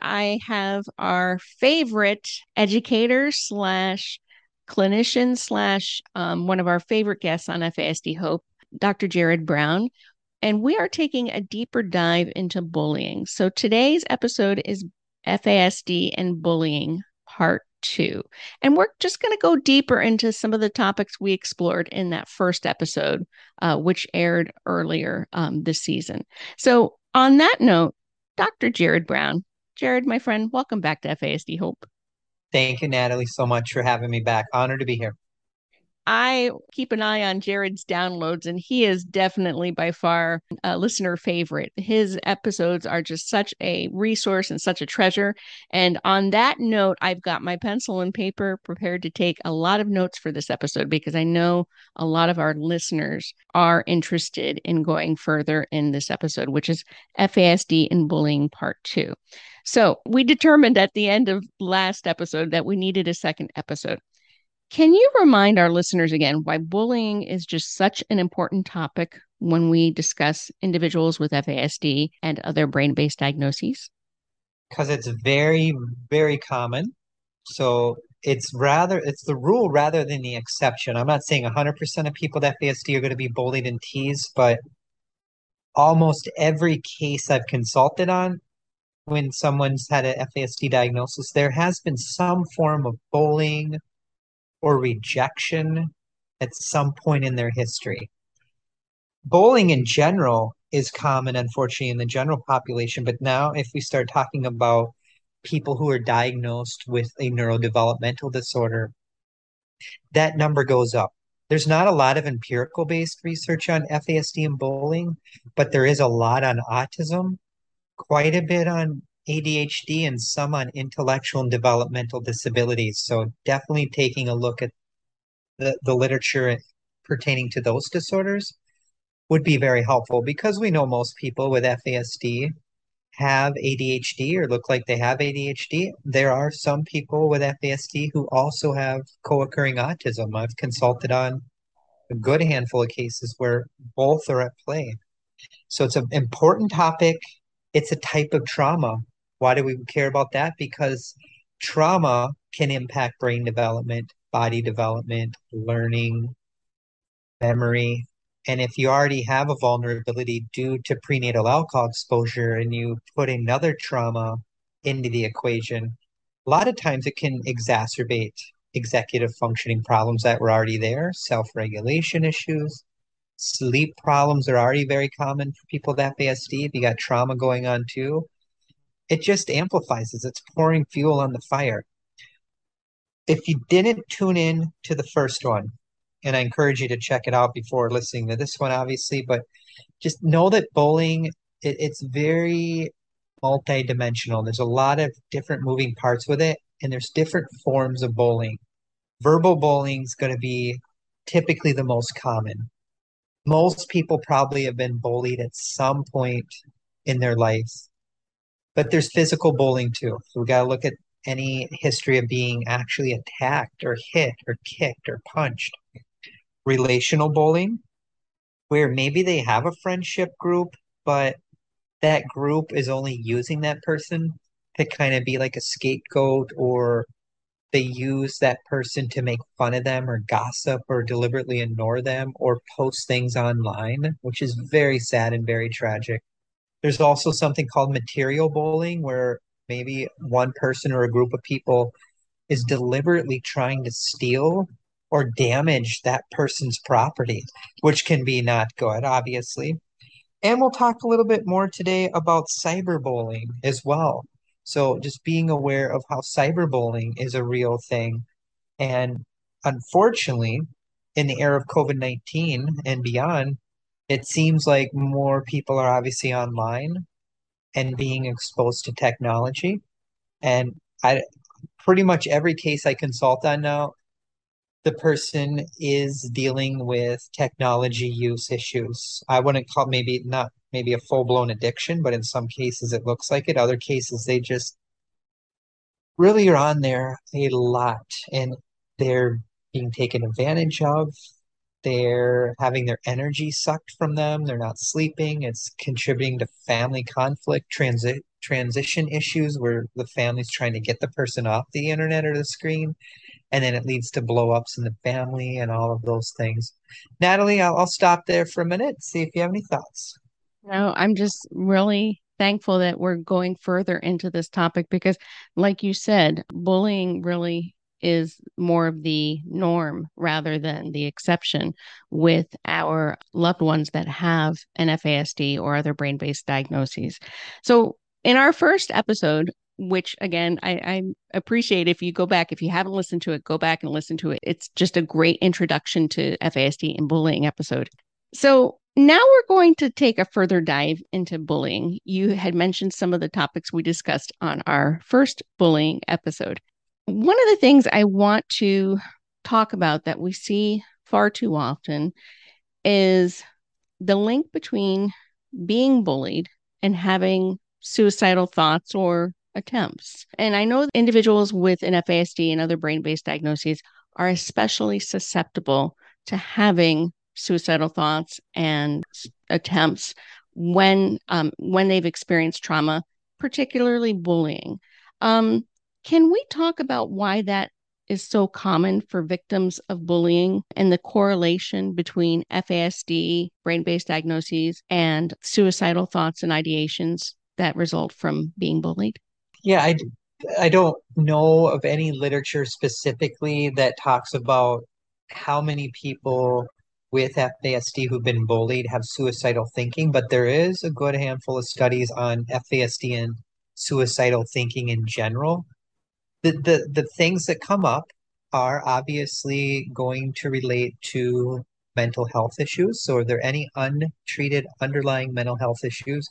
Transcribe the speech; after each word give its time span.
I 0.00 0.38
have 0.46 0.84
our 0.98 1.38
favorite 1.58 2.28
educator 2.56 3.30
slash 3.32 4.20
clinician 4.68 5.36
slash 5.36 6.02
um, 6.14 6.46
one 6.46 6.60
of 6.60 6.68
our 6.68 6.80
favorite 6.80 7.20
guests 7.20 7.48
on 7.48 7.60
FASD 7.60 8.16
Hope, 8.18 8.44
Dr. 8.78 9.08
Jared 9.08 9.46
Brown. 9.46 9.90
And 10.42 10.62
we 10.62 10.76
are 10.76 10.88
taking 10.88 11.30
a 11.30 11.40
deeper 11.40 11.82
dive 11.82 12.30
into 12.36 12.60
bullying. 12.60 13.26
So 13.26 13.48
today's 13.48 14.04
episode 14.10 14.60
is 14.64 14.84
FASD 15.26 16.10
and 16.16 16.42
bullying 16.42 17.02
part 17.26 17.62
two. 17.80 18.22
And 18.62 18.76
we're 18.76 18.88
just 18.98 19.20
going 19.20 19.32
to 19.32 19.40
go 19.40 19.56
deeper 19.56 20.00
into 20.00 20.32
some 20.32 20.52
of 20.52 20.60
the 20.60 20.70
topics 20.70 21.20
we 21.20 21.32
explored 21.32 21.88
in 21.88 22.10
that 22.10 22.28
first 22.28 22.66
episode, 22.66 23.24
uh, 23.62 23.76
which 23.76 24.06
aired 24.12 24.52
earlier 24.66 25.28
um, 25.32 25.62
this 25.62 25.80
season. 25.80 26.24
So, 26.58 26.96
on 27.14 27.36
that 27.38 27.56
note, 27.60 27.94
Dr. 28.36 28.70
Jared 28.70 29.06
Brown, 29.06 29.44
Jared, 29.76 30.06
my 30.06 30.20
friend, 30.20 30.50
welcome 30.52 30.80
back 30.80 31.02
to 31.02 31.08
FASD 31.16 31.58
Hope. 31.58 31.84
Thank 32.52 32.80
you, 32.80 32.88
Natalie, 32.88 33.26
so 33.26 33.44
much 33.44 33.72
for 33.72 33.82
having 33.82 34.08
me 34.08 34.20
back. 34.20 34.46
Honored 34.52 34.78
to 34.78 34.86
be 34.86 34.94
here. 34.94 35.16
I 36.06 36.50
keep 36.72 36.92
an 36.92 37.00
eye 37.00 37.22
on 37.22 37.40
Jared's 37.40 37.84
downloads, 37.84 38.44
and 38.44 38.60
he 38.60 38.84
is 38.84 39.04
definitely 39.04 39.70
by 39.70 39.90
far 39.90 40.42
a 40.62 40.76
listener 40.76 41.16
favorite. 41.16 41.72
His 41.76 42.18
episodes 42.24 42.84
are 42.84 43.00
just 43.00 43.30
such 43.30 43.54
a 43.62 43.88
resource 43.92 44.50
and 44.50 44.60
such 44.60 44.82
a 44.82 44.86
treasure. 44.86 45.34
And 45.70 45.98
on 46.04 46.30
that 46.30 46.60
note, 46.60 46.98
I've 47.00 47.22
got 47.22 47.42
my 47.42 47.56
pencil 47.56 48.02
and 48.02 48.12
paper 48.12 48.58
prepared 48.64 49.02
to 49.02 49.10
take 49.10 49.38
a 49.44 49.52
lot 49.52 49.80
of 49.80 49.88
notes 49.88 50.18
for 50.18 50.30
this 50.30 50.50
episode 50.50 50.90
because 50.90 51.14
I 51.14 51.24
know 51.24 51.68
a 51.96 52.04
lot 52.04 52.28
of 52.28 52.38
our 52.38 52.54
listeners 52.54 53.32
are 53.54 53.82
interested 53.86 54.60
in 54.64 54.82
going 54.82 55.16
further 55.16 55.66
in 55.70 55.92
this 55.92 56.10
episode, 56.10 56.50
which 56.50 56.68
is 56.68 56.84
FASD 57.18 57.88
and 57.90 58.08
bullying 58.08 58.50
part 58.50 58.76
two. 58.84 59.14
So 59.64 60.00
we 60.06 60.24
determined 60.24 60.76
at 60.76 60.92
the 60.92 61.08
end 61.08 61.30
of 61.30 61.46
last 61.58 62.06
episode 62.06 62.50
that 62.50 62.66
we 62.66 62.76
needed 62.76 63.08
a 63.08 63.14
second 63.14 63.50
episode. 63.56 64.00
Can 64.74 64.92
you 64.92 65.08
remind 65.20 65.56
our 65.56 65.70
listeners 65.70 66.10
again 66.10 66.40
why 66.42 66.58
bullying 66.58 67.22
is 67.22 67.46
just 67.46 67.76
such 67.76 68.02
an 68.10 68.18
important 68.18 68.66
topic 68.66 69.20
when 69.38 69.70
we 69.70 69.92
discuss 69.92 70.50
individuals 70.62 71.20
with 71.20 71.30
FASD 71.30 72.08
and 72.24 72.40
other 72.40 72.66
brain 72.66 72.92
based 72.92 73.20
diagnoses? 73.20 73.88
Because 74.68 74.90
it's 74.90 75.06
very, 75.06 75.72
very 76.10 76.38
common. 76.38 76.86
So 77.44 77.98
it's 78.24 78.50
rather, 78.52 78.98
it's 78.98 79.22
the 79.22 79.36
rule 79.36 79.70
rather 79.70 80.04
than 80.04 80.22
the 80.22 80.34
exception. 80.34 80.96
I'm 80.96 81.06
not 81.06 81.22
saying 81.22 81.44
100% 81.44 82.08
of 82.08 82.14
people 82.14 82.40
with 82.40 82.52
FASD 82.60 82.96
are 82.96 83.00
going 83.00 83.10
to 83.10 83.16
be 83.16 83.30
bullied 83.32 83.68
and 83.68 83.80
teased, 83.80 84.32
but 84.34 84.58
almost 85.76 86.28
every 86.36 86.82
case 86.98 87.30
I've 87.30 87.46
consulted 87.46 88.08
on 88.08 88.40
when 89.04 89.30
someone's 89.30 89.86
had 89.88 90.04
an 90.04 90.26
FASD 90.36 90.68
diagnosis, 90.68 91.30
there 91.30 91.52
has 91.52 91.78
been 91.78 91.96
some 91.96 92.42
form 92.56 92.86
of 92.86 92.96
bullying 93.12 93.78
or 94.64 94.78
rejection 94.78 95.90
at 96.40 96.54
some 96.54 96.94
point 97.04 97.22
in 97.22 97.36
their 97.36 97.50
history. 97.54 98.10
Bullying 99.22 99.68
in 99.68 99.84
general 99.84 100.56
is 100.72 100.90
common, 100.90 101.36
unfortunately, 101.36 101.90
in 101.90 101.98
the 101.98 102.06
general 102.06 102.40
population. 102.48 103.04
But 103.04 103.20
now, 103.20 103.52
if 103.52 103.68
we 103.74 103.82
start 103.82 104.08
talking 104.08 104.46
about 104.46 104.88
people 105.44 105.76
who 105.76 105.90
are 105.90 105.98
diagnosed 105.98 106.84
with 106.88 107.10
a 107.20 107.30
neurodevelopmental 107.30 108.32
disorder, 108.32 108.90
that 110.12 110.38
number 110.38 110.64
goes 110.64 110.94
up. 110.94 111.12
There's 111.50 111.68
not 111.68 111.86
a 111.86 111.92
lot 111.92 112.16
of 112.16 112.24
empirical 112.24 112.86
based 112.86 113.20
research 113.22 113.68
on 113.68 113.86
FASD 113.90 114.46
and 114.46 114.58
bullying, 114.58 115.18
but 115.56 115.72
there 115.72 115.84
is 115.84 116.00
a 116.00 116.08
lot 116.08 116.42
on 116.42 116.58
autism, 116.70 117.36
quite 117.98 118.34
a 118.34 118.40
bit 118.40 118.66
on 118.66 119.02
ADHD 119.28 120.06
and 120.06 120.20
some 120.20 120.54
on 120.54 120.70
intellectual 120.74 121.42
and 121.42 121.50
developmental 121.50 122.20
disabilities. 122.20 123.00
So 123.04 123.26
definitely 123.44 123.88
taking 123.88 124.28
a 124.28 124.34
look 124.34 124.60
at 124.62 124.70
the, 125.58 125.78
the 125.82 125.94
literature 125.94 126.58
pertaining 127.04 127.50
to 127.50 127.60
those 127.60 127.88
disorders 127.90 128.52
would 129.28 129.42
be 129.42 129.56
very 129.56 129.82
helpful 129.82 130.22
because 130.22 130.58
we 130.58 130.70
know 130.70 130.86
most 130.86 131.16
people 131.16 131.50
with 131.50 131.64
FASD 131.64 132.50
have 133.14 133.54
ADHD 133.54 134.36
or 134.36 134.48
look 134.48 134.68
like 134.68 134.84
they 134.86 134.98
have 134.98 135.18
ADHD. 135.18 135.92
There 136.04 136.32
are 136.32 136.50
some 136.50 136.82
people 136.82 137.28
with 137.28 137.42
FASD 137.42 138.10
who 138.12 138.28
also 138.32 138.72
have 138.72 139.02
co-occurring 139.24 139.76
autism. 139.76 140.34
I've 140.34 140.56
consulted 140.56 141.12
on 141.12 141.40
a 142.10 142.14
good 142.14 142.42
handful 142.42 142.82
of 142.82 142.88
cases 142.88 143.34
where 143.38 143.64
both 143.96 144.28
are 144.28 144.42
at 144.42 144.52
play. 144.64 144.96
So 145.68 145.84
it's 145.84 145.96
an 145.96 146.08
important 146.10 146.72
topic. 146.72 147.16
It's 147.72 147.92
a 147.92 147.96
type 147.96 148.28
of 148.32 148.44
trauma 148.44 148.98
why 149.44 149.52
do 149.52 149.62
we 149.62 149.76
care 149.84 150.06
about 150.06 150.32
that? 150.32 150.54
Because 150.58 151.14
trauma 151.60 152.30
can 152.54 152.70
impact 152.70 153.20
brain 153.20 153.44
development, 153.44 154.10
body 154.32 154.62
development, 154.62 155.36
learning, 155.52 156.34
memory. 157.42 158.06
And 158.48 158.62
if 158.62 158.78
you 158.78 158.88
already 158.88 159.22
have 159.24 159.50
a 159.50 159.56
vulnerability 159.60 160.46
due 160.54 160.78
to 160.86 160.96
prenatal 161.02 161.46
alcohol 161.46 161.84
exposure 161.90 162.54
and 162.54 162.74
you 162.74 162.96
put 163.14 163.28
another 163.28 163.76
trauma 163.78 164.36
into 164.82 165.10
the 165.10 165.26
equation, 165.26 165.98
a 166.46 166.50
lot 166.50 166.66
of 166.66 166.76
times 166.76 167.06
it 167.06 167.16
can 167.16 167.42
exacerbate 167.46 168.38
executive 168.72 169.34
functioning 169.36 169.82
problems 169.84 170.22
that 170.22 170.40
were 170.40 170.50
already 170.50 170.78
there, 170.78 171.10
self 171.12 171.48
regulation 171.54 172.24
issues. 172.24 172.82
Sleep 173.36 173.94
problems 173.98 174.48
are 174.48 174.56
already 174.56 174.86
very 174.86 175.10
common 175.10 175.52
for 175.52 175.66
people 175.68 175.92
with 175.92 176.06
FASD. 176.16 176.64
If 176.64 176.70
you 176.72 176.80
got 176.80 176.96
trauma 176.96 177.36
going 177.36 177.66
on 177.66 177.84
too, 177.92 178.26
it 179.08 179.22
just 179.22 179.50
amplifies 179.50 180.14
it. 180.14 180.22
It's 180.24 180.42
pouring 180.54 180.86
fuel 180.86 181.20
on 181.20 181.32
the 181.32 181.40
fire. 181.40 181.84
If 183.26 183.48
you 183.48 183.60
didn't 183.68 184.04
tune 184.10 184.36
in 184.36 184.72
to 184.84 184.94
the 184.94 185.08
first 185.14 185.44
one, 185.44 185.68
and 186.24 186.36
I 186.36 186.40
encourage 186.40 186.80
you 186.80 186.88
to 186.88 186.96
check 186.98 187.22
it 187.26 187.34
out 187.34 187.54
before 187.54 187.90
listening 187.90 188.28
to 188.28 188.36
this 188.36 188.54
one, 188.58 188.72
obviously, 188.72 189.22
but 189.26 189.42
just 190.02 190.22
know 190.22 190.48
that 190.50 190.68
bullying, 190.72 191.26
it, 191.62 191.76
it's 191.78 192.02
very 192.02 192.90
multidimensional. 193.42 194.44
There's 194.44 194.58
a 194.58 194.64
lot 194.64 195.00
of 195.00 195.10
different 195.30 195.62
moving 195.62 195.94
parts 195.94 196.26
with 196.26 196.40
it, 196.40 196.58
and 196.82 196.92
there's 196.92 197.10
different 197.10 197.46
forms 197.62 198.02
of 198.02 198.14
bullying. 198.14 198.58
Verbal 199.22 199.56
bullying 199.56 200.02
is 200.02 200.14
going 200.14 200.32
to 200.32 200.38
be 200.38 200.78
typically 201.26 201.72
the 201.72 201.84
most 201.84 202.14
common. 202.14 202.70
Most 203.46 203.88
people 203.90 204.20
probably 204.26 204.64
have 204.64 204.76
been 204.76 204.98
bullied 204.98 205.40
at 205.40 205.54
some 205.54 206.04
point 206.10 206.46
in 207.04 207.18
their 207.18 207.36
lives 207.36 207.90
but 208.74 208.90
there's 208.90 209.12
physical 209.12 209.52
bullying 209.52 209.92
too. 209.96 210.18
So 210.28 210.40
we 210.40 210.46
got 210.46 210.62
to 210.62 210.68
look 210.68 210.84
at 210.84 210.94
any 211.26 211.68
history 211.72 212.18
of 212.18 212.28
being 212.28 212.64
actually 212.66 213.12
attacked 213.12 213.84
or 213.84 213.96
hit 214.12 214.34
or 214.46 214.56
kicked 214.64 215.08
or 215.08 215.20
punched. 215.32 215.74
Relational 216.66 217.30
bullying, 217.30 217.78
where 218.68 218.88
maybe 218.88 219.22
they 219.22 219.38
have 219.38 219.66
a 219.66 219.72
friendship 219.82 220.30
group, 220.38 220.68
but 221.04 221.36
that 222.02 222.24
group 222.28 222.72
is 222.72 222.88
only 222.88 223.20
using 223.22 223.60
that 223.60 223.82
person 223.82 224.32
to 224.78 224.84
kind 224.84 225.14
of 225.14 225.24
be 225.24 225.38
like 225.38 225.56
a 225.56 225.60
scapegoat 225.60 226.50
or 226.56 227.06
they 227.72 227.80
use 227.80 228.38
that 228.38 228.58
person 228.66 229.08
to 229.08 229.22
make 229.22 229.40
fun 229.58 229.74
of 229.74 229.84
them 229.84 230.08
or 230.08 230.20
gossip 230.28 230.80
or 230.88 231.02
deliberately 231.02 231.60
ignore 231.60 232.00
them 232.00 232.32
or 232.36 232.60
post 232.76 233.08
things 233.08 233.36
online, 233.36 234.16
which 234.22 234.40
is 234.42 234.54
very 234.70 234.98
sad 234.98 235.32
and 235.32 235.44
very 235.44 235.68
tragic. 235.68 236.22
There's 236.84 237.00
also 237.00 237.30
something 237.30 237.66
called 237.66 237.94
material 237.94 238.50
bullying, 238.50 239.00
where 239.00 239.40
maybe 239.70 240.06
one 240.18 240.52
person 240.54 240.92
or 240.92 241.02
a 241.02 241.10
group 241.10 241.32
of 241.32 241.40
people 241.42 241.94
is 242.50 242.62
deliberately 242.62 243.40
trying 243.40 243.84
to 243.84 243.90
steal 243.90 244.66
or 245.10 245.30
damage 245.34 246.02
that 246.02 246.24
person's 246.30 246.78
property, 246.84 247.42
which 247.80 248.04
can 248.04 248.22
be 248.22 248.42
not 248.42 248.76
good, 248.76 249.02
obviously. 249.02 249.80
And 250.42 250.60
we'll 250.60 250.70
talk 250.70 251.02
a 251.02 251.08
little 251.08 251.24
bit 251.24 251.46
more 251.46 251.70
today 251.72 252.10
about 252.12 252.48
cyber 252.50 252.98
cyberbullying 252.98 253.46
as 253.62 253.80
well. 253.82 254.22
So, 254.64 254.98
just 254.98 255.24
being 255.24 255.48
aware 255.48 255.90
of 255.90 256.04
how 256.10 256.20
cyber 256.20 256.68
cyberbullying 256.68 257.12
is 257.16 257.34
a 257.34 257.42
real 257.42 257.78
thing. 257.88 258.26
And 258.78 259.24
unfortunately, 259.64 260.60
in 261.16 261.28
the 261.28 261.40
era 261.40 261.56
of 261.56 261.66
COVID 261.66 261.96
19 261.96 262.68
and 262.84 263.02
beyond, 263.02 263.56
it 264.08 264.26
seems 264.26 264.66
like 264.66 264.90
more 264.92 265.42
people 265.42 265.78
are 265.78 265.92
obviously 265.92 266.32
online 266.32 267.06
and 267.74 267.96
being 267.96 268.26
exposed 268.26 268.84
to 268.84 268.92
technology. 268.92 269.80
And 270.42 270.74
I 271.02 271.22
pretty 271.78 272.02
much 272.02 272.26
every 272.26 272.54
case 272.54 272.86
I 272.86 272.94
consult 272.94 273.44
on 273.44 273.62
now, 273.62 273.92
the 274.84 274.92
person 274.92 275.66
is 275.78 276.30
dealing 276.32 276.84
with 276.84 277.20
technology 277.32 278.06
use 278.06 278.50
issues. 278.50 279.22
I 279.28 279.40
wouldn't 279.40 279.68
call 279.70 279.86
maybe 279.86 280.22
not 280.24 280.52
maybe 280.72 280.92
a 280.92 280.98
full-blown 280.98 281.50
addiction, 281.50 282.02
but 282.02 282.12
in 282.14 282.22
some 282.22 282.48
cases 282.48 282.92
it 282.92 283.06
looks 283.06 283.30
like 283.30 283.48
it. 283.48 283.56
Other 283.56 283.76
cases 283.78 284.24
they 284.26 284.40
just 284.40 284.76
really 286.18 286.48
are 286.48 286.56
on 286.56 286.80
there 286.80 287.18
a 287.34 287.48
lot 287.50 288.06
and 288.32 288.54
they're 288.98 289.40
being 289.72 289.90
taken 289.90 290.24
advantage 290.24 290.82
of. 290.82 291.12
They're 291.84 292.54
having 292.58 292.86
their 292.86 292.98
energy 293.06 293.50
sucked 293.50 293.92
from 293.98 294.14
them. 294.14 294.44
They're 294.44 294.58
not 294.58 294.78
sleeping. 294.78 295.42
It's 295.42 295.70
contributing 295.78 296.38
to 296.40 296.46
family 296.66 297.04
conflict, 297.04 297.70
transit 297.70 298.24
transition 298.42 299.08
issues 299.08 299.58
where 299.58 299.86
the 299.96 300.06
family's 300.08 300.50
trying 300.50 300.74
to 300.74 300.80
get 300.80 301.00
the 301.00 301.08
person 301.08 301.46
off 301.46 301.64
the 301.72 301.90
internet 301.90 302.26
or 302.26 302.36
the 302.36 302.44
screen, 302.44 302.94
and 303.52 303.64
then 303.64 303.74
it 303.74 303.86
leads 303.86 304.10
to 304.10 304.20
blow-ups 304.20 304.76
in 304.76 304.84
the 304.84 304.94
family 305.02 305.58
and 305.58 305.70
all 305.70 305.92
of 305.92 306.02
those 306.02 306.32
things. 306.36 306.74
Natalie, 307.20 307.62
I'll, 307.62 307.76
I'll 307.76 307.86
stop 307.86 308.26
there 308.26 308.44
for 308.44 308.62
a 308.62 308.66
minute, 308.66 309.02
see 309.02 309.22
if 309.22 309.30
you 309.34 309.42
have 309.42 309.50
any 309.50 309.62
thoughts. 309.62 310.18
No, 310.62 310.92
I'm 310.96 311.14
just 311.14 311.46
really 311.50 312.22
thankful 312.38 312.78
that 312.80 312.98
we're 312.98 313.16
going 313.16 313.56
further 313.56 313.98
into 313.98 314.30
this 314.30 314.48
topic 314.48 314.88
because, 314.90 315.16
like 315.56 315.82
you 315.82 315.94
said, 315.94 316.44
bullying 316.52 317.22
really 317.22 317.73
is 318.04 318.36
more 318.56 318.86
of 318.86 319.02
the 319.02 319.40
norm 319.46 320.06
rather 320.16 320.58
than 320.58 320.92
the 320.92 321.06
exception 321.06 321.72
with 322.10 322.46
our 322.66 323.16
loved 323.32 323.62
ones 323.62 323.90
that 323.94 324.06
have 324.06 324.58
an 324.76 324.88
FASD 324.88 325.58
or 325.58 325.74
other 325.74 325.94
brain 325.94 326.18
based 326.18 326.46
diagnoses. 326.46 327.18
So, 327.62 327.96
in 328.22 328.36
our 328.36 328.52
first 328.52 328.90
episode, 328.92 329.50
which 329.76 330.14
again, 330.20 330.58
I, 330.62 330.72
I, 330.72 331.02
appreciate 331.34 331.88
if 331.88 332.00
you 332.00 332.12
go 332.12 332.26
back, 332.26 332.52
if 332.52 332.62
you 332.62 332.70
haven't 332.70 332.92
listened 332.92 333.22
to 333.22 333.32
it, 333.32 333.42
go 333.42 333.58
back 333.58 333.82
and 333.82 333.90
listen 333.90 334.16
to 334.18 334.30
it. 334.30 334.38
It's 334.42 334.68
just 334.76 334.96
a 334.96 335.02
great 335.02 335.38
introduction 335.42 336.08
to 336.10 336.38
FASD 336.38 336.96
and 336.96 337.08
bullying 337.08 337.44
episode. 337.44 337.88
So, 338.34 338.78
now 338.96 339.18
we're 339.18 339.56
going 339.56 339.74
to 339.76 339.90
take 339.90 340.20
a 340.20 340.24
further 340.24 340.60
dive 340.60 341.02
into 341.10 341.38
bullying. 341.38 341.98
You 342.04 342.30
had 342.30 342.54
mentioned 342.54 342.92
some 342.92 343.12
of 343.12 343.20
the 343.20 343.28
topics 343.28 343.72
we 343.72 343.82
discussed 343.82 344.30
on 344.40 344.62
our 344.68 345.00
first 345.04 345.42
bullying 345.58 346.00
episode. 346.06 346.60
One 347.06 347.36
of 347.36 347.50
the 347.50 347.58
things 347.60 347.86
I 347.92 348.04
want 348.04 348.48
to 348.60 348.98
talk 349.44 349.72
about 349.72 350.04
that 350.04 350.18
we 350.18 350.32
see 350.32 350.82
far 351.04 351.30
too 351.30 351.54
often 351.54 352.12
is 352.84 353.42
the 354.00 354.16
link 354.16 354.52
between 354.52 355.12
being 355.66 356.02
bullied 356.02 356.48
and 356.82 356.96
having 356.96 357.58
suicidal 357.80 358.46
thoughts 358.46 358.94
or 358.94 359.32
attempts. 359.54 360.26
And 360.38 360.56
I 360.56 360.64
know 360.64 360.88
individuals 360.94 361.52
with 361.52 361.82
an 361.82 361.94
FASD 361.94 362.50
and 362.52 362.60
other 362.60 362.76
brain 362.76 363.02
based 363.02 363.24
diagnoses 363.24 363.80
are 364.16 364.28
especially 364.28 364.98
susceptible 364.98 365.96
to 366.26 366.36
having 366.36 367.12
suicidal 367.34 367.88
thoughts 367.88 368.40
and 368.54 369.04
attempts 369.50 370.14
when 370.54 371.18
um, 371.28 371.52
when 371.58 371.88
they've 371.88 372.06
experienced 372.06 372.62
trauma, 372.62 373.02
particularly 373.38 374.12
bullying. 374.12 374.78
Um, 375.20 375.66
can 376.04 376.30
we 376.30 376.44
talk 376.50 376.80
about 376.80 377.10
why 377.10 377.42
that 377.42 377.70
is 378.08 378.22
so 378.22 378.46
common 378.46 379.00
for 379.00 379.22
victims 379.22 379.78
of 379.88 380.06
bullying 380.06 380.62
and 380.76 380.92
the 380.92 380.98
correlation 380.98 381.94
between 381.94 382.44
FASD, 382.50 383.48
brain 383.64 383.82
based 383.82 384.08
diagnoses, 384.08 384.82
and 384.90 385.32
suicidal 385.42 386.06
thoughts 386.06 386.42
and 386.42 386.52
ideations 386.52 387.32
that 387.56 387.74
result 387.76 388.12
from 388.12 388.52
being 388.58 388.80
bullied? 388.80 389.18
Yeah, 389.62 389.82
I, 389.82 389.96
I 390.58 390.68
don't 390.68 390.96
know 391.16 391.68
of 391.68 391.84
any 391.84 392.12
literature 392.12 392.66
specifically 392.66 393.70
that 393.70 393.94
talks 393.98 394.34
about 394.34 394.84
how 395.30 395.62
many 395.62 395.90
people 396.00 396.66
with 397.10 397.34
FASD 397.34 398.08
who've 398.10 398.22
been 398.22 398.44
bullied 398.44 398.86
have 398.90 399.02
suicidal 399.04 399.66
thinking, 399.74 400.10
but 400.10 400.28
there 400.28 400.46
is 400.46 400.82
a 400.82 400.90
good 400.90 401.14
handful 401.14 401.56
of 401.56 401.64
studies 401.64 402.10
on 402.10 402.44
FASD 402.70 403.22
and 403.22 403.34
suicidal 403.74 404.44
thinking 404.52 404.90
in 404.90 405.04
general. 405.06 405.64
The, 406.44 406.52
the, 406.52 406.88
the 406.92 407.08
things 407.16 407.46
that 407.46 407.62
come 407.62 407.86
up 407.86 408.04
are 408.52 408.86
obviously 408.86 409.90
going 409.94 410.34
to 410.36 410.50
relate 410.50 410.94
to 411.12 411.64
mental 411.96 412.26
health 412.26 412.60
issues. 412.60 413.02
So, 413.02 413.16
are 413.16 413.24
there 413.24 413.42
any 413.42 413.70
untreated 413.74 414.66
underlying 414.78 415.32
mental 415.32 415.56
health 415.56 415.82
issues? 415.82 416.28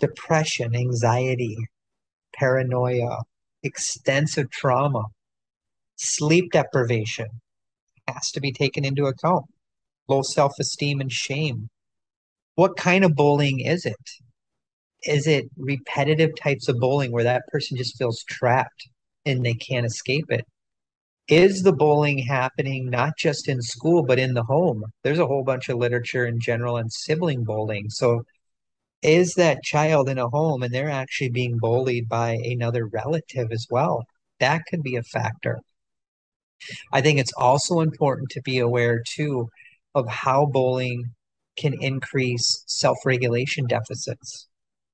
Depression, 0.00 0.74
anxiety, 0.74 1.56
paranoia, 2.34 3.18
extensive 3.62 4.50
trauma, 4.50 5.04
sleep 5.94 6.50
deprivation 6.50 7.28
has 8.08 8.32
to 8.32 8.40
be 8.40 8.50
taken 8.50 8.84
into 8.84 9.06
account 9.06 9.44
low 10.08 10.22
self 10.22 10.54
esteem 10.58 11.00
and 11.00 11.12
shame. 11.12 11.68
What 12.56 12.76
kind 12.76 13.04
of 13.04 13.14
bullying 13.14 13.60
is 13.60 13.86
it? 13.86 14.10
Is 15.04 15.28
it 15.28 15.44
repetitive 15.56 16.30
types 16.34 16.68
of 16.68 16.80
bullying 16.80 17.12
where 17.12 17.22
that 17.22 17.46
person 17.52 17.76
just 17.76 17.96
feels 17.96 18.24
trapped 18.24 18.88
and 19.28 19.44
they 19.44 19.54
can't 19.54 19.86
escape 19.86 20.30
it? 20.30 20.44
Is 21.28 21.62
the 21.62 21.72
bullying 21.72 22.18
happening 22.18 22.90
not 22.90 23.16
just 23.18 23.48
in 23.48 23.60
school, 23.62 24.02
but 24.02 24.18
in 24.18 24.34
the 24.34 24.44
home? 24.44 24.84
There's 25.04 25.18
a 25.18 25.26
whole 25.26 25.44
bunch 25.44 25.68
of 25.68 25.78
literature 25.78 26.26
in 26.26 26.40
general 26.40 26.76
on 26.76 26.90
sibling 26.90 27.44
bullying. 27.44 27.90
So, 27.90 28.24
is 29.02 29.34
that 29.34 29.62
child 29.62 30.08
in 30.08 30.18
a 30.18 30.28
home 30.28 30.62
and 30.62 30.74
they're 30.74 30.90
actually 30.90 31.30
being 31.30 31.58
bullied 31.58 32.08
by 32.08 32.32
another 32.44 32.86
relative 32.86 33.52
as 33.52 33.66
well? 33.70 34.04
That 34.40 34.62
could 34.68 34.82
be 34.82 34.96
a 34.96 35.02
factor. 35.02 35.60
I 36.92 37.00
think 37.00 37.18
it's 37.18 37.32
also 37.36 37.80
important 37.80 38.30
to 38.30 38.42
be 38.42 38.58
aware, 38.58 39.02
too, 39.06 39.48
of 39.94 40.08
how 40.08 40.46
bullying 40.46 41.14
can 41.56 41.74
increase 41.80 42.64
self-regulation 42.66 43.66
deficits 43.66 44.48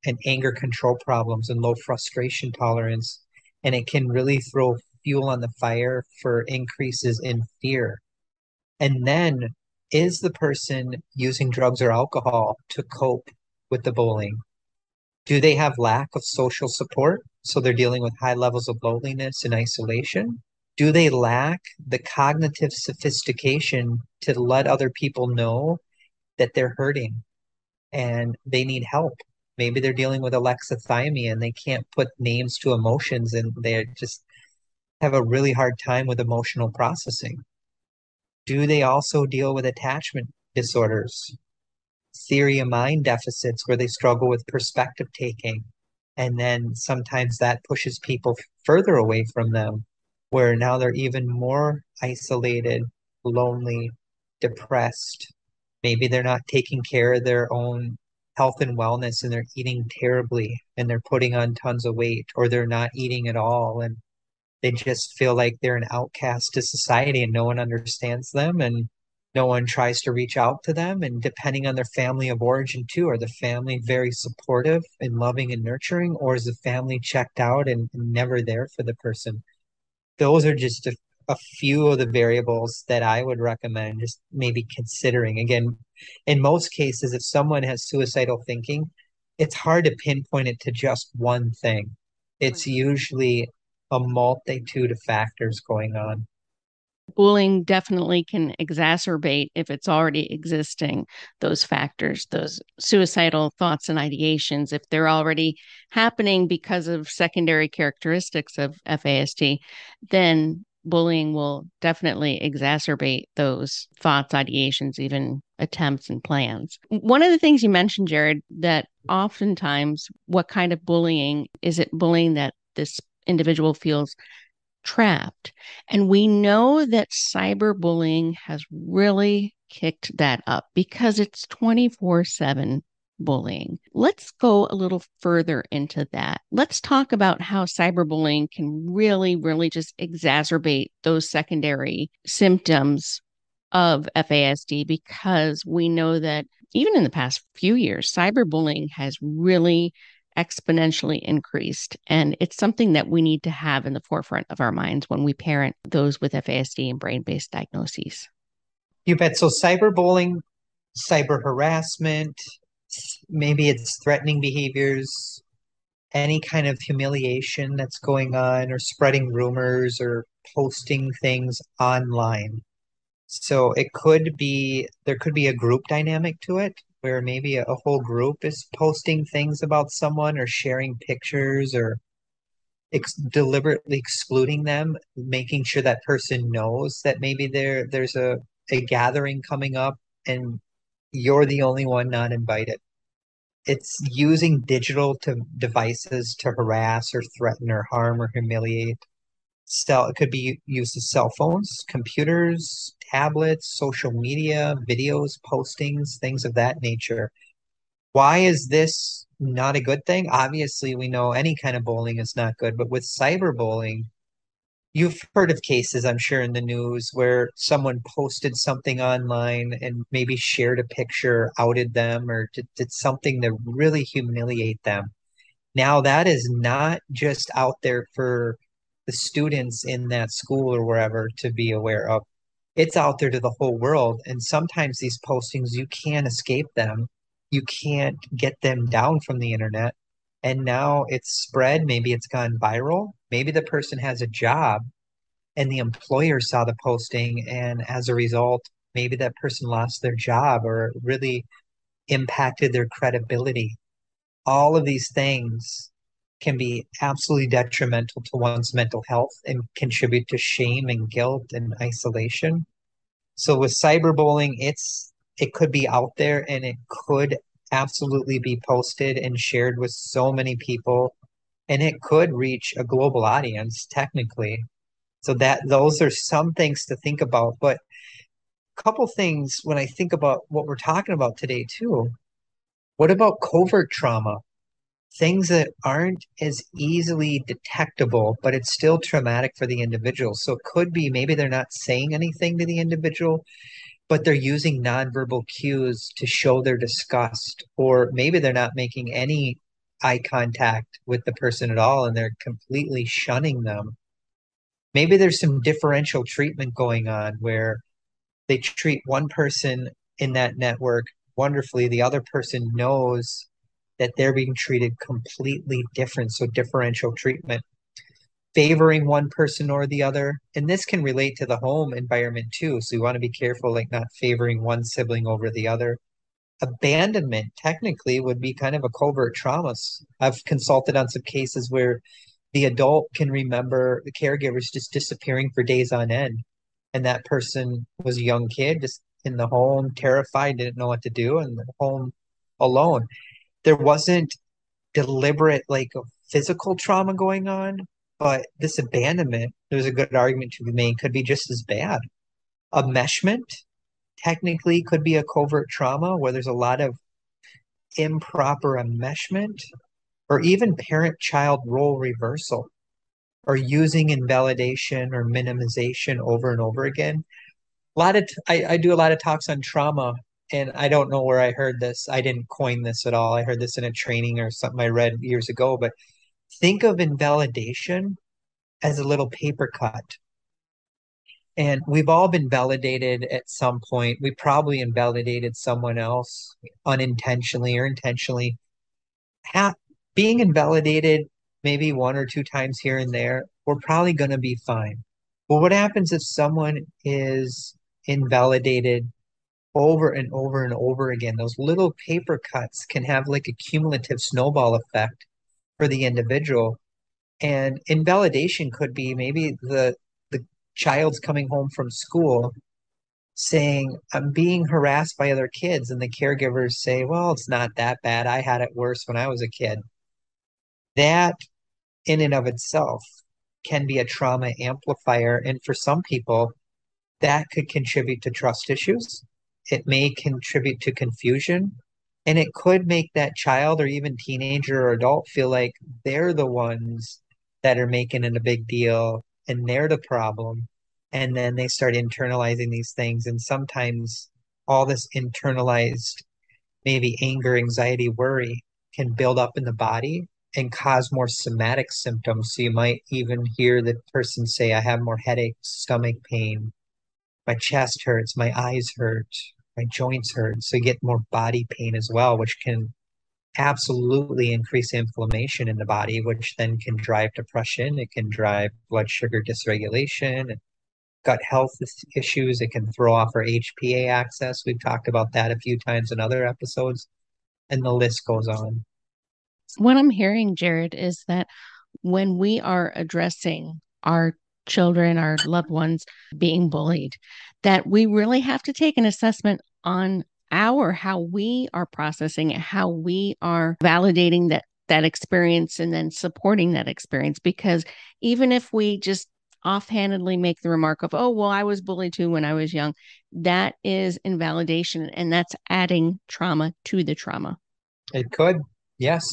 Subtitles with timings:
[0.06, 3.23] and anger control problems and low frustration tolerance.
[3.64, 7.98] And it can really throw fuel on the fire for increases in fear.
[8.78, 9.54] And then
[9.90, 13.28] is the person using drugs or alcohol to cope
[13.70, 14.38] with the bullying?
[15.26, 17.22] Do they have lack of social support?
[17.42, 20.42] So they're dealing with high levels of loneliness and isolation?
[20.76, 25.78] do they lack the cognitive sophistication to let other people know
[26.38, 27.22] that they're hurting
[27.92, 29.14] and they need help?
[29.56, 34.24] Maybe they're dealing with alexithymia and they can't put names to emotions and they just
[35.00, 37.44] have a really hard time with emotional processing.
[38.46, 41.36] Do they also deal with attachment disorders,
[42.28, 45.64] theory of mind deficits where they struggle with perspective taking?
[46.16, 49.84] And then sometimes that pushes people further away from them
[50.30, 52.82] where now they're even more isolated,
[53.24, 53.90] lonely,
[54.40, 55.32] depressed.
[55.82, 57.96] Maybe they're not taking care of their own
[58.36, 62.48] health and wellness and they're eating terribly and they're putting on tons of weight or
[62.48, 63.96] they're not eating at all and
[64.62, 68.88] they just feel like they're an outcast to society and no one understands them and
[69.34, 72.84] no one tries to reach out to them and depending on their family of origin
[72.90, 77.40] too are the family very supportive and loving and nurturing or is the family checked
[77.40, 79.42] out and, never there for the person?
[80.18, 80.96] Those are just a,
[81.28, 85.38] a few of the variables that I would recommend just maybe considering.
[85.38, 85.76] Again,
[86.26, 88.90] in most cases, if someone has suicidal thinking,
[89.38, 91.96] it's hard to pinpoint it to just one thing.
[92.40, 93.48] It's usually
[93.90, 96.26] a multitude of factors going on.
[97.16, 101.06] bullying definitely can exacerbate if it's already existing
[101.40, 105.54] those factors those suicidal thoughts and ideations if they're already
[105.90, 109.58] happening because of secondary characteristics of FASD
[110.10, 117.38] then bullying will definitely exacerbate those thoughts ideations even attempts and plans one of the
[117.38, 123.00] things you mentioned jared that oftentimes what kind of bullying is it bullying that this
[123.26, 124.14] individual feels
[124.84, 125.52] trapped.
[125.88, 132.84] And we know that cyberbullying has really kicked that up because it's 24 7
[133.18, 133.78] bullying.
[133.92, 136.40] Let's go a little further into that.
[136.50, 143.20] Let's talk about how cyberbullying can really, really just exacerbate those secondary symptoms
[143.72, 149.92] of FASD because we know that even in the past few years, cyberbullying has really
[150.36, 151.96] exponentially increased.
[152.08, 155.24] And it's something that we need to have in the forefront of our minds when
[155.24, 158.28] we parent those with FASD and brain based diagnoses.
[159.06, 159.36] You bet.
[159.36, 160.36] So, cyberbullying,
[161.08, 162.36] cyber harassment,
[163.28, 165.42] maybe it's threatening behaviors,
[166.12, 172.62] any kind of humiliation that's going on, or spreading rumors or posting things online.
[173.26, 177.64] So, it could be, there could be a group dynamic to it where maybe a,
[177.64, 181.98] a whole group is posting things about someone or sharing pictures or
[182.94, 188.38] ex- deliberately excluding them, making sure that person knows that maybe there there's a,
[188.70, 189.96] a gathering coming up
[190.26, 190.60] and
[191.14, 192.78] you're the only one not invited.
[193.66, 198.98] It's using digital to devices to harass or threaten or harm or humiliate.
[199.64, 206.44] Cell it could be used as cell phones, computers, tablets, social media, videos, postings, things
[206.44, 207.30] of that nature.
[208.12, 210.28] Why is this not a good thing?
[210.30, 214.04] Obviously, we know any kind of bullying is not good, but with cyberbullying,
[214.94, 220.04] you've heard of cases, I'm sure, in the news where someone posted something online and
[220.12, 225.12] maybe shared a picture, outed them, or did, did something to really humiliate them.
[225.74, 228.56] Now, that is not just out there for
[229.06, 232.22] the students in that school or wherever to be aware of
[232.76, 234.20] it's out there to the whole world.
[234.26, 237.08] And sometimes these postings, you can't escape them.
[237.50, 239.94] You can't get them down from the internet.
[240.42, 241.84] And now it's spread.
[241.84, 243.12] Maybe it's gone viral.
[243.34, 244.82] Maybe the person has a job
[245.56, 247.44] and the employer saw the posting.
[247.48, 248.62] And as a result,
[248.94, 251.44] maybe that person lost their job or really
[252.06, 253.74] impacted their credibility.
[254.46, 255.90] All of these things
[256.40, 261.74] can be absolutely detrimental to one's mental health and contribute to shame and guilt and
[261.82, 262.64] isolation.
[263.34, 267.36] So with cyberbullying, it's it could be out there and it could
[267.72, 271.16] absolutely be posted and shared with so many people
[271.68, 274.64] and it could reach a global audience technically.
[275.22, 277.78] So that those are some things to think about, but
[278.78, 282.10] a couple things when I think about what we're talking about today too.
[282.96, 284.38] What about covert trauma?
[285.18, 290.32] things that aren't as easily detectable, but it's still traumatic for the individual.
[290.34, 293.44] So it could be maybe they're not saying anything to the individual,
[294.08, 299.56] but they're using nonverbal cues to show their disgust, or maybe they're not making any
[300.04, 303.96] eye contact with the person at all and they're completely shunning them.
[304.94, 307.78] Maybe there's some differential treatment going on where
[308.48, 311.06] they treat one person in that network
[311.36, 313.46] wonderfully, the other person knows
[313.98, 316.32] that they're being treated completely different.
[316.32, 317.62] So differential treatment,
[318.54, 320.38] favoring one person or the other.
[320.54, 322.80] And this can relate to the home environment too.
[322.80, 325.98] So you want to be careful, like not favoring one sibling over the other.
[326.62, 329.74] Abandonment technically would be kind of a covert trauma.
[330.20, 332.00] I've consulted on some cases where
[332.52, 336.40] the adult can remember the caregivers just disappearing for days on end.
[336.92, 341.02] And that person was a young kid, just in the home, terrified, didn't know what
[341.02, 342.12] to do, and the home
[342.60, 343.06] alone
[343.64, 344.32] there wasn't
[344.92, 345.88] deliberate like
[346.30, 347.78] physical trauma going on,
[348.18, 351.98] but this abandonment, there's a good argument to be made, could be just as bad.
[352.72, 353.42] Enmeshment
[354.18, 356.96] technically could be a covert trauma where there's a lot of
[357.96, 359.58] improper enmeshment
[360.28, 362.68] or even parent child role reversal
[363.44, 367.24] or using invalidation or minimization over and over again.
[367.96, 370.14] A lot of t- I, I do a lot of talks on trauma
[370.52, 372.08] and I don't know where I heard this.
[372.08, 373.34] I didn't coin this at all.
[373.34, 375.76] I heard this in a training or something I read years ago.
[375.76, 375.92] But
[376.60, 378.16] think of invalidation
[378.82, 380.18] as a little paper cut.
[381.56, 384.18] And we've all been validated at some point.
[384.20, 388.56] We probably invalidated someone else unintentionally or intentionally.
[389.46, 389.74] Ha-
[390.14, 391.28] being invalidated
[391.62, 395.04] maybe one or two times here and there, we're probably going to be fine.
[395.48, 397.74] but what happens if someone is
[398.06, 399.10] invalidated
[399.74, 401.36] over and over and over again?
[401.36, 405.26] Those little paper cuts can have like a cumulative snowball effect
[405.78, 406.78] for the individual.
[407.40, 409.96] And invalidation could be maybe the the
[410.74, 412.52] child's coming home from school
[413.34, 417.98] saying, I'm being harassed by other kids, and the caregivers say, Well, it's not that
[418.02, 418.26] bad.
[418.26, 419.80] I had it worse when I was a kid.
[420.96, 421.36] That
[422.06, 423.02] in and of itself
[423.66, 425.38] can be a trauma amplifier.
[425.44, 426.52] And for some people,
[427.20, 429.24] that could contribute to trust issues.
[429.70, 431.72] It may contribute to confusion.
[432.26, 435.72] And it could make that child or even teenager or adult feel like
[436.04, 437.20] they're the ones
[437.62, 440.68] that are making it a big deal and they're the problem.
[441.12, 443.26] And then they start internalizing these things.
[443.26, 444.30] And sometimes
[444.66, 446.22] all this internalized,
[446.84, 452.52] maybe anger, anxiety, worry can build up in the body and cause more somatic symptoms.
[452.52, 456.72] So you might even hear the person say, I have more headaches, stomach pain,
[457.46, 459.28] my chest hurts, my eyes hurt,
[459.76, 460.62] my joints hurt.
[460.62, 462.92] So you get more body pain as well, which can
[463.56, 467.98] absolutely increase inflammation in the body, which then can drive depression.
[467.98, 470.56] It can drive blood sugar dysregulation,
[471.24, 471.72] gut health
[472.16, 472.60] issues.
[472.60, 474.62] It can throw off our HPA axis.
[474.66, 477.08] We've talked about that a few times in other episodes,
[477.70, 478.84] and the list goes on.
[479.78, 481.48] What I'm hearing, Jared, is that
[482.02, 486.04] when we are addressing our children, our loved ones
[486.36, 487.14] being bullied,
[487.62, 492.60] that we really have to take an assessment on our how we are processing it,
[492.60, 497.38] how we are validating that that experience and then supporting that experience.
[497.38, 497.84] Because
[498.20, 499.28] even if we just
[499.64, 502.92] offhandedly make the remark of oh well i was bullied too when i was young
[503.32, 507.56] that is invalidation and that's adding trauma to the trauma.
[508.12, 508.58] It could.
[508.98, 509.26] Yes.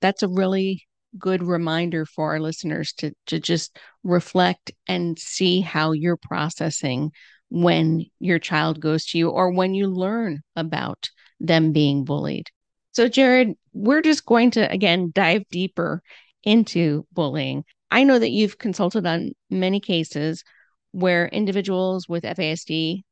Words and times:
That's 0.00 0.22
a 0.22 0.28
really 0.28 0.86
good 1.18 1.42
reminder 1.42 2.04
for 2.04 2.32
our 2.32 2.40
listeners 2.40 2.92
to 2.92 3.12
to 3.26 3.40
just 3.40 3.78
reflect 4.02 4.72
and 4.88 5.18
see 5.18 5.60
how 5.60 5.92
you're 5.92 6.16
processing 6.16 7.10
when 7.54 8.04
your 8.18 8.40
child 8.40 8.80
goes 8.80 9.06
to 9.06 9.16
you 9.16 9.30
or 9.30 9.48
when 9.48 9.74
you 9.74 9.86
learn 9.86 10.42
about 10.56 11.08
them 11.38 11.70
being 11.72 12.04
bullied. 12.04 12.48
So 12.90 13.08
Jared, 13.08 13.54
we're 13.72 14.02
just 14.02 14.26
going 14.26 14.50
to 14.52 14.68
again 14.70 15.12
dive 15.14 15.44
deeper 15.52 16.02
into 16.42 17.06
bullying. 17.12 17.62
I 17.92 18.02
know 18.02 18.18
that 18.18 18.32
you've 18.32 18.58
consulted 18.58 19.06
on 19.06 19.34
many 19.50 19.78
cases 19.78 20.42
where 20.90 21.28
individuals 21.28 22.08
with 22.08 22.24
FASD 22.24 23.02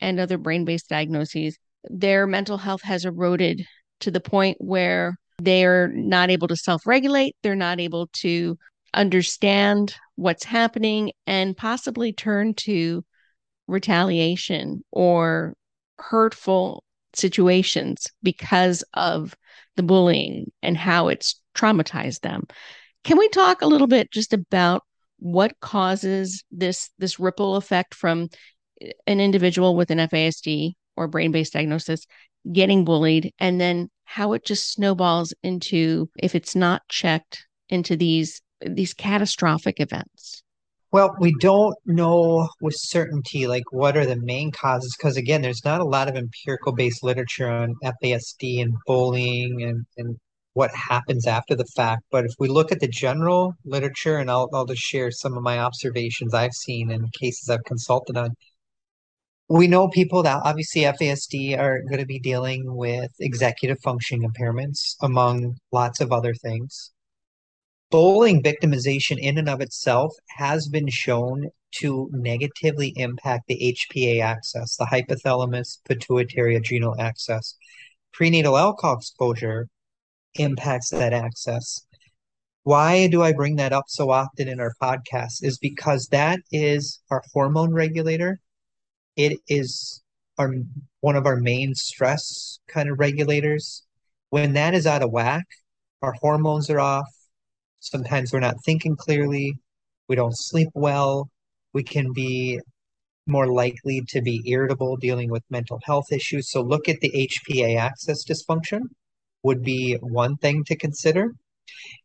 and 0.00 0.18
other 0.18 0.38
brain-based 0.38 0.88
diagnoses, 0.88 1.56
their 1.84 2.26
mental 2.26 2.58
health 2.58 2.82
has 2.82 3.04
eroded 3.04 3.64
to 4.00 4.10
the 4.10 4.20
point 4.20 4.56
where 4.58 5.16
they're 5.40 5.86
not 5.86 6.30
able 6.30 6.48
to 6.48 6.56
self 6.56 6.84
regulate. 6.84 7.36
They're 7.44 7.54
not 7.54 7.78
able 7.78 8.08
to 8.22 8.58
understand 8.92 9.94
what's 10.16 10.44
happening 10.44 11.12
and 11.28 11.56
possibly 11.56 12.12
turn 12.12 12.54
to 12.54 13.04
retaliation 13.68 14.82
or 14.90 15.54
hurtful 15.98 16.82
situations 17.14 18.06
because 18.22 18.82
of 18.94 19.36
the 19.76 19.82
bullying 19.82 20.50
and 20.62 20.76
how 20.76 21.08
it's 21.08 21.40
traumatized 21.54 22.20
them. 22.20 22.44
Can 23.04 23.18
we 23.18 23.28
talk 23.28 23.62
a 23.62 23.66
little 23.66 23.86
bit 23.86 24.10
just 24.10 24.32
about 24.32 24.82
what 25.18 25.58
causes 25.60 26.44
this 26.50 26.90
this 26.98 27.18
ripple 27.18 27.56
effect 27.56 27.94
from 27.94 28.28
eh, 28.80 28.92
an 29.06 29.20
individual 29.20 29.76
with 29.76 29.90
an 29.90 29.98
FASD 29.98 30.74
or 30.96 31.08
brain-based 31.08 31.52
diagnosis 31.52 32.06
getting 32.52 32.84
bullied 32.84 33.32
and 33.38 33.60
then 33.60 33.88
how 34.04 34.32
it 34.32 34.44
just 34.44 34.72
snowballs 34.72 35.34
into 35.42 36.08
if 36.18 36.34
it's 36.34 36.54
not 36.54 36.82
checked 36.88 37.46
into 37.68 37.96
these 37.96 38.40
these 38.64 38.94
catastrophic 38.94 39.80
events 39.80 40.42
well 40.92 41.14
we 41.20 41.34
don't 41.40 41.76
know 41.86 42.48
with 42.60 42.74
certainty 42.76 43.46
like 43.46 43.64
what 43.72 43.96
are 43.96 44.06
the 44.06 44.16
main 44.16 44.50
causes 44.50 44.94
because 44.98 45.16
again 45.16 45.42
there's 45.42 45.64
not 45.64 45.80
a 45.80 45.84
lot 45.84 46.08
of 46.08 46.16
empirical 46.16 46.72
based 46.72 47.02
literature 47.02 47.48
on 47.48 47.74
fasd 47.84 48.60
and 48.62 48.74
bullying 48.86 49.62
and, 49.62 49.84
and 49.96 50.16
what 50.54 50.74
happens 50.74 51.26
after 51.26 51.54
the 51.54 51.66
fact 51.76 52.02
but 52.10 52.24
if 52.24 52.32
we 52.38 52.48
look 52.48 52.72
at 52.72 52.80
the 52.80 52.88
general 52.88 53.54
literature 53.64 54.16
and 54.18 54.30
I'll, 54.30 54.48
I'll 54.52 54.66
just 54.66 54.82
share 54.82 55.10
some 55.10 55.36
of 55.36 55.42
my 55.42 55.58
observations 55.58 56.34
i've 56.34 56.54
seen 56.54 56.90
and 56.90 57.12
cases 57.12 57.48
i've 57.50 57.64
consulted 57.64 58.16
on 58.16 58.34
we 59.48 59.66
know 59.66 59.88
people 59.88 60.22
that 60.22 60.42
obviously 60.44 60.82
FASD 60.82 61.58
are 61.58 61.80
going 61.82 62.00
to 62.00 62.06
be 62.06 62.18
dealing 62.18 62.74
with 62.76 63.10
executive 63.18 63.78
functioning 63.82 64.30
impairments, 64.30 64.94
among 65.00 65.56
lots 65.72 66.00
of 66.00 66.12
other 66.12 66.34
things. 66.34 66.92
Bullying 67.90 68.42
victimization, 68.42 69.18
in 69.18 69.38
and 69.38 69.48
of 69.48 69.60
itself, 69.60 70.14
has 70.36 70.68
been 70.68 70.88
shown 70.88 71.48
to 71.80 72.10
negatively 72.12 72.92
impact 72.96 73.44
the 73.48 73.74
HPA 73.74 74.20
axis, 74.20 74.76
the 74.76 74.86
hypothalamus 74.86 75.78
pituitary 75.86 76.56
adrenal 76.56 76.94
axis. 76.98 77.56
Prenatal 78.12 78.56
alcohol 78.56 78.96
exposure 78.96 79.68
impacts 80.34 80.90
that 80.90 81.12
axis. 81.12 81.86
Why 82.62 83.06
do 83.06 83.22
I 83.22 83.32
bring 83.32 83.56
that 83.56 83.72
up 83.72 83.84
so 83.88 84.10
often 84.10 84.48
in 84.48 84.60
our 84.60 84.74
podcast? 84.82 85.42
Is 85.42 85.58
because 85.58 86.08
that 86.10 86.40
is 86.52 87.00
our 87.10 87.22
hormone 87.32 87.72
regulator 87.72 88.40
it 89.18 89.40
is 89.48 90.00
our 90.38 90.54
one 91.00 91.16
of 91.16 91.26
our 91.26 91.36
main 91.36 91.74
stress 91.74 92.60
kind 92.68 92.88
of 92.88 92.98
regulators. 92.98 93.84
When 94.30 94.54
that 94.54 94.74
is 94.74 94.86
out 94.86 95.02
of 95.02 95.10
whack, 95.10 95.44
our 96.00 96.14
hormones 96.20 96.70
are 96.70 96.80
off. 96.80 97.08
Sometimes 97.80 98.32
we're 98.32 98.40
not 98.40 98.62
thinking 98.64 98.96
clearly. 98.96 99.54
We 100.08 100.16
don't 100.16 100.36
sleep 100.36 100.68
well. 100.74 101.28
We 101.72 101.82
can 101.82 102.12
be 102.12 102.60
more 103.26 103.46
likely 103.52 104.02
to 104.08 104.22
be 104.22 104.42
irritable 104.46 104.96
dealing 104.96 105.30
with 105.30 105.42
mental 105.50 105.78
health 105.84 106.10
issues. 106.10 106.50
So 106.50 106.62
look 106.62 106.88
at 106.88 107.00
the 107.00 107.28
HPA 107.28 107.76
axis 107.78 108.24
dysfunction 108.24 108.80
would 109.42 109.62
be 109.62 109.96
one 110.00 110.36
thing 110.36 110.64
to 110.64 110.76
consider. 110.76 111.32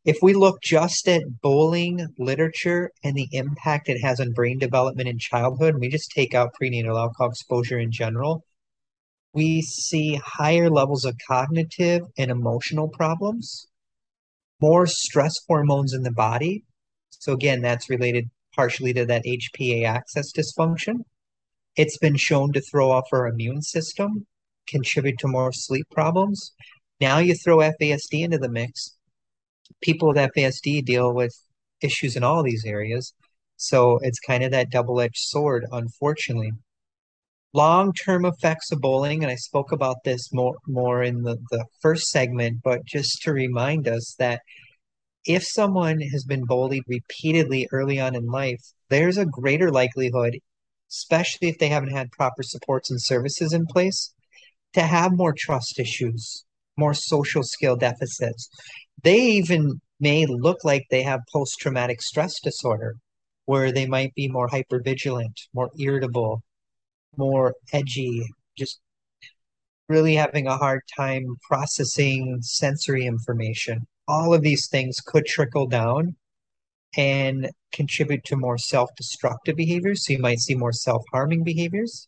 If 0.06 0.18
we 0.22 0.34
look 0.34 0.62
just 0.62 1.08
at 1.08 1.42
bowling 1.42 2.06
literature 2.18 2.92
and 3.04 3.16
the 3.16 3.30
impact 3.32 3.90
it 3.90 4.02
has 4.02 4.20
on 4.20 4.34
brain 4.34 4.60
development 4.60 5.08
in 5.08 5.18
childhood, 5.18 5.76
and 5.76 5.80
we 5.80 5.90
just 5.90 6.12
take 6.12 6.34
out 6.36 6.54
prenatal 6.54 6.98
alcohol 6.98 7.30
exposure 7.30 7.80
in 7.80 7.92
general, 7.92 8.44
we 9.34 9.62
see 9.62 10.16
higher 10.24 10.70
levels 10.70 11.06
of 11.06 11.18
cognitive 11.28 12.04
and 12.18 12.30
emotional 12.30 12.90
problems, 12.90 13.68
more 14.62 14.86
stress 14.86 15.34
hormones 15.48 15.94
in 15.94 16.04
the 16.04 16.12
body. 16.12 16.64
So, 17.10 17.34
again, 17.34 17.62
that's 17.62 17.90
related 17.90 18.30
partially 18.56 18.94
to 18.94 19.06
that 19.06 19.26
HPA 19.26 19.86
axis 19.86 20.32
dysfunction. 20.32 21.00
It's 21.76 21.98
been 21.98 22.18
shown 22.18 22.54
to 22.54 22.62
throw 22.62 22.92
off 22.92 23.06
our 23.12 23.28
immune 23.28 23.62
system, 23.62 24.28
contribute 24.68 25.18
to 25.20 25.28
more 25.28 25.52
sleep 25.52 25.88
problems. 25.92 26.54
Now 27.02 27.18
you 27.18 27.36
throw 27.36 27.58
FASD 27.58 28.24
into 28.24 28.38
the 28.38 28.50
mix, 28.50 28.96
people 29.82 30.10
with 30.10 30.18
FASD 30.18 30.86
deal 30.86 31.14
with 31.14 31.34
issues 31.82 32.16
in 32.16 32.24
all 32.24 32.44
these 32.44 32.64
areas. 32.66 33.14
So 33.58 34.00
it's 34.02 34.20
kind 34.20 34.44
of 34.44 34.52
that 34.52 34.70
double 34.70 35.02
edged 35.02 35.18
sword, 35.18 35.66
unfortunately. 35.72 36.52
Long 37.56 37.94
term 37.94 38.26
effects 38.26 38.72
of 38.72 38.82
bullying, 38.82 39.22
and 39.22 39.32
I 39.32 39.36
spoke 39.36 39.72
about 39.72 40.04
this 40.04 40.34
more, 40.34 40.56
more 40.66 41.04
in 41.04 41.22
the, 41.22 41.38
the 41.52 41.66
first 41.82 42.08
segment, 42.10 42.62
but 42.64 42.84
just 42.84 43.22
to 43.24 43.32
remind 43.32 43.88
us 43.88 44.16
that 44.18 44.42
if 45.26 45.44
someone 45.44 46.02
has 46.02 46.24
been 46.26 46.46
bullied 46.46 46.84
repeatedly 46.88 47.68
early 47.72 48.00
on 48.00 48.16
in 48.16 48.26
life, 48.26 48.62
there's 48.90 49.20
a 49.20 49.26
greater 49.28 49.72
likelihood, 49.72 50.40
especially 50.90 51.48
if 51.48 51.60
they 51.60 51.68
haven't 51.68 51.92
had 51.92 52.12
proper 52.12 52.42
supports 52.42 52.90
and 52.90 53.00
services 53.00 53.54
in 53.54 53.68
place, 53.68 54.14
to 54.74 54.82
have 54.82 55.16
more 55.16 55.34
trust 55.38 55.80
issues, 55.80 56.46
more 56.76 56.96
social 56.96 57.44
skill 57.44 57.76
deficits. 57.76 58.50
They 59.04 59.22
even 59.22 59.80
may 60.00 60.26
look 60.26 60.64
like 60.64 60.86
they 60.90 61.04
have 61.04 61.22
post 61.32 61.60
traumatic 61.60 62.02
stress 62.02 62.40
disorder, 62.44 62.96
where 63.46 63.72
they 63.72 63.86
might 63.86 64.16
be 64.16 64.28
more 64.28 64.50
hypervigilant, 64.50 65.36
more 65.54 65.70
irritable, 65.78 66.42
more 67.18 67.56
edgy, 67.72 68.26
just 68.58 68.80
really 69.90 70.16
having 70.16 70.48
a 70.48 70.58
hard 70.58 70.82
time 70.98 71.26
processing 71.48 72.40
sensory 72.42 73.06
information. 73.06 73.86
All 74.08 74.34
of 74.34 74.42
these 74.42 74.68
things 74.68 75.00
could 75.00 75.26
trickle 75.26 75.68
down 75.68 76.16
and 76.96 77.50
contribute 77.72 78.24
to 78.26 78.36
more 78.36 78.58
self-destructive 78.58 79.56
behaviors. 79.56 80.06
So 80.06 80.14
you 80.14 80.20
might 80.20 80.40
see 80.40 80.56
more 80.56 80.72
self-harming 80.72 81.44
behaviors. 81.44 82.08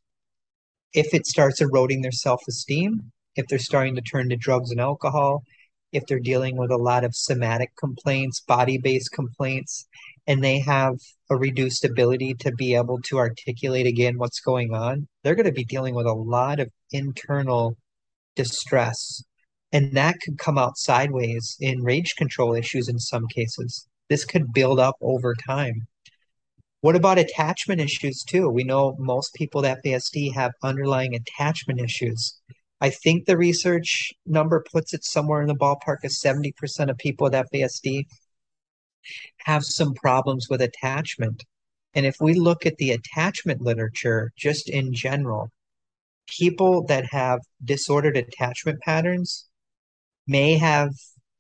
If 0.94 1.13
it 1.13 1.26
starts 1.26 1.62
eroding 1.62 2.02
their 2.02 2.12
self-esteem, 2.12 3.12
if 3.36 3.48
they're 3.48 3.60
starting 3.60 3.96
to 3.96 4.02
turn 4.02 4.30
to 4.30 4.36
drugs 4.38 4.72
and 4.72 4.80
alcohol, 4.80 5.44
if 5.91 6.06
they're 6.06 6.20
dealing 6.20 6.58
with 6.58 6.72
a 6.72 6.78
lot 6.78 7.04
of 7.04 7.15
somatic 7.15 7.72
complaints, 7.78 8.41
body-based 8.41 9.12
complaints, 9.12 9.88
and 10.27 10.43
they 10.43 10.59
have 10.59 10.95
a 11.29 11.35
reduced 11.35 11.85
ability 11.85 12.33
to 12.35 12.51
be 12.51 12.75
able 12.75 12.99
to 13.03 13.17
articulate 13.17 13.85
again 13.85 14.17
what's 14.17 14.39
going 14.39 14.73
on, 14.73 15.07
they're 15.23 15.35
going 15.35 15.45
to 15.45 15.51
be 15.51 15.65
dealing 15.65 15.95
with 15.95 16.05
a 16.05 16.13
lot 16.13 16.59
of 16.59 16.69
internal 16.91 17.77
distress. 18.35 19.23
And 19.71 19.93
that 19.93 20.19
could 20.21 20.38
come 20.38 20.57
out 20.57 20.77
sideways 20.77 21.57
in 21.59 21.83
rage 21.83 22.15
control 22.15 22.55
issues 22.55 22.88
in 22.88 22.99
some 22.99 23.27
cases. 23.27 23.88
This 24.09 24.25
could 24.25 24.53
build 24.53 24.79
up 24.79 24.95
over 25.01 25.35
time. 25.35 25.88
What 26.81 26.95
about 26.95 27.17
attachment 27.17 27.81
issues 27.81 28.23
too? 28.23 28.47
We 28.49 28.63
know 28.63 28.95
most 28.99 29.33
people 29.33 29.61
with 29.61 29.77
FASD 29.83 30.33
have 30.35 30.51
underlying 30.63 31.15
attachment 31.15 31.81
issues. 31.81 32.39
I 32.79 32.91
think 32.91 33.25
the 33.25 33.38
research 33.38 34.13
number 34.27 34.63
puts 34.71 34.93
it 34.93 35.03
somewhere 35.03 35.41
in 35.41 35.47
the 35.47 35.55
ballpark 35.55 36.03
of 36.03 36.11
70% 36.11 36.53
of 36.89 36.97
people 36.97 37.25
with 37.25 37.33
FASD 37.33 38.05
have 39.39 39.63
some 39.63 39.94
problems 39.94 40.48
with 40.50 40.62
attachment. 40.62 41.44
And 41.94 42.06
if 42.06 42.18
we 42.20 42.34
look 42.34 42.65
at 42.65 42.78
the 42.78 42.91
attachment 42.91 43.62
literature 43.62 44.32
just 44.36 44.70
in 44.70 44.94
general, 44.94 45.50
people 46.28 46.84
that 46.88 47.06
have 47.12 47.39
disordered 47.63 48.18
attachment 48.18 48.82
patterns 48.82 49.48
may 50.28 50.58
have 50.58 50.91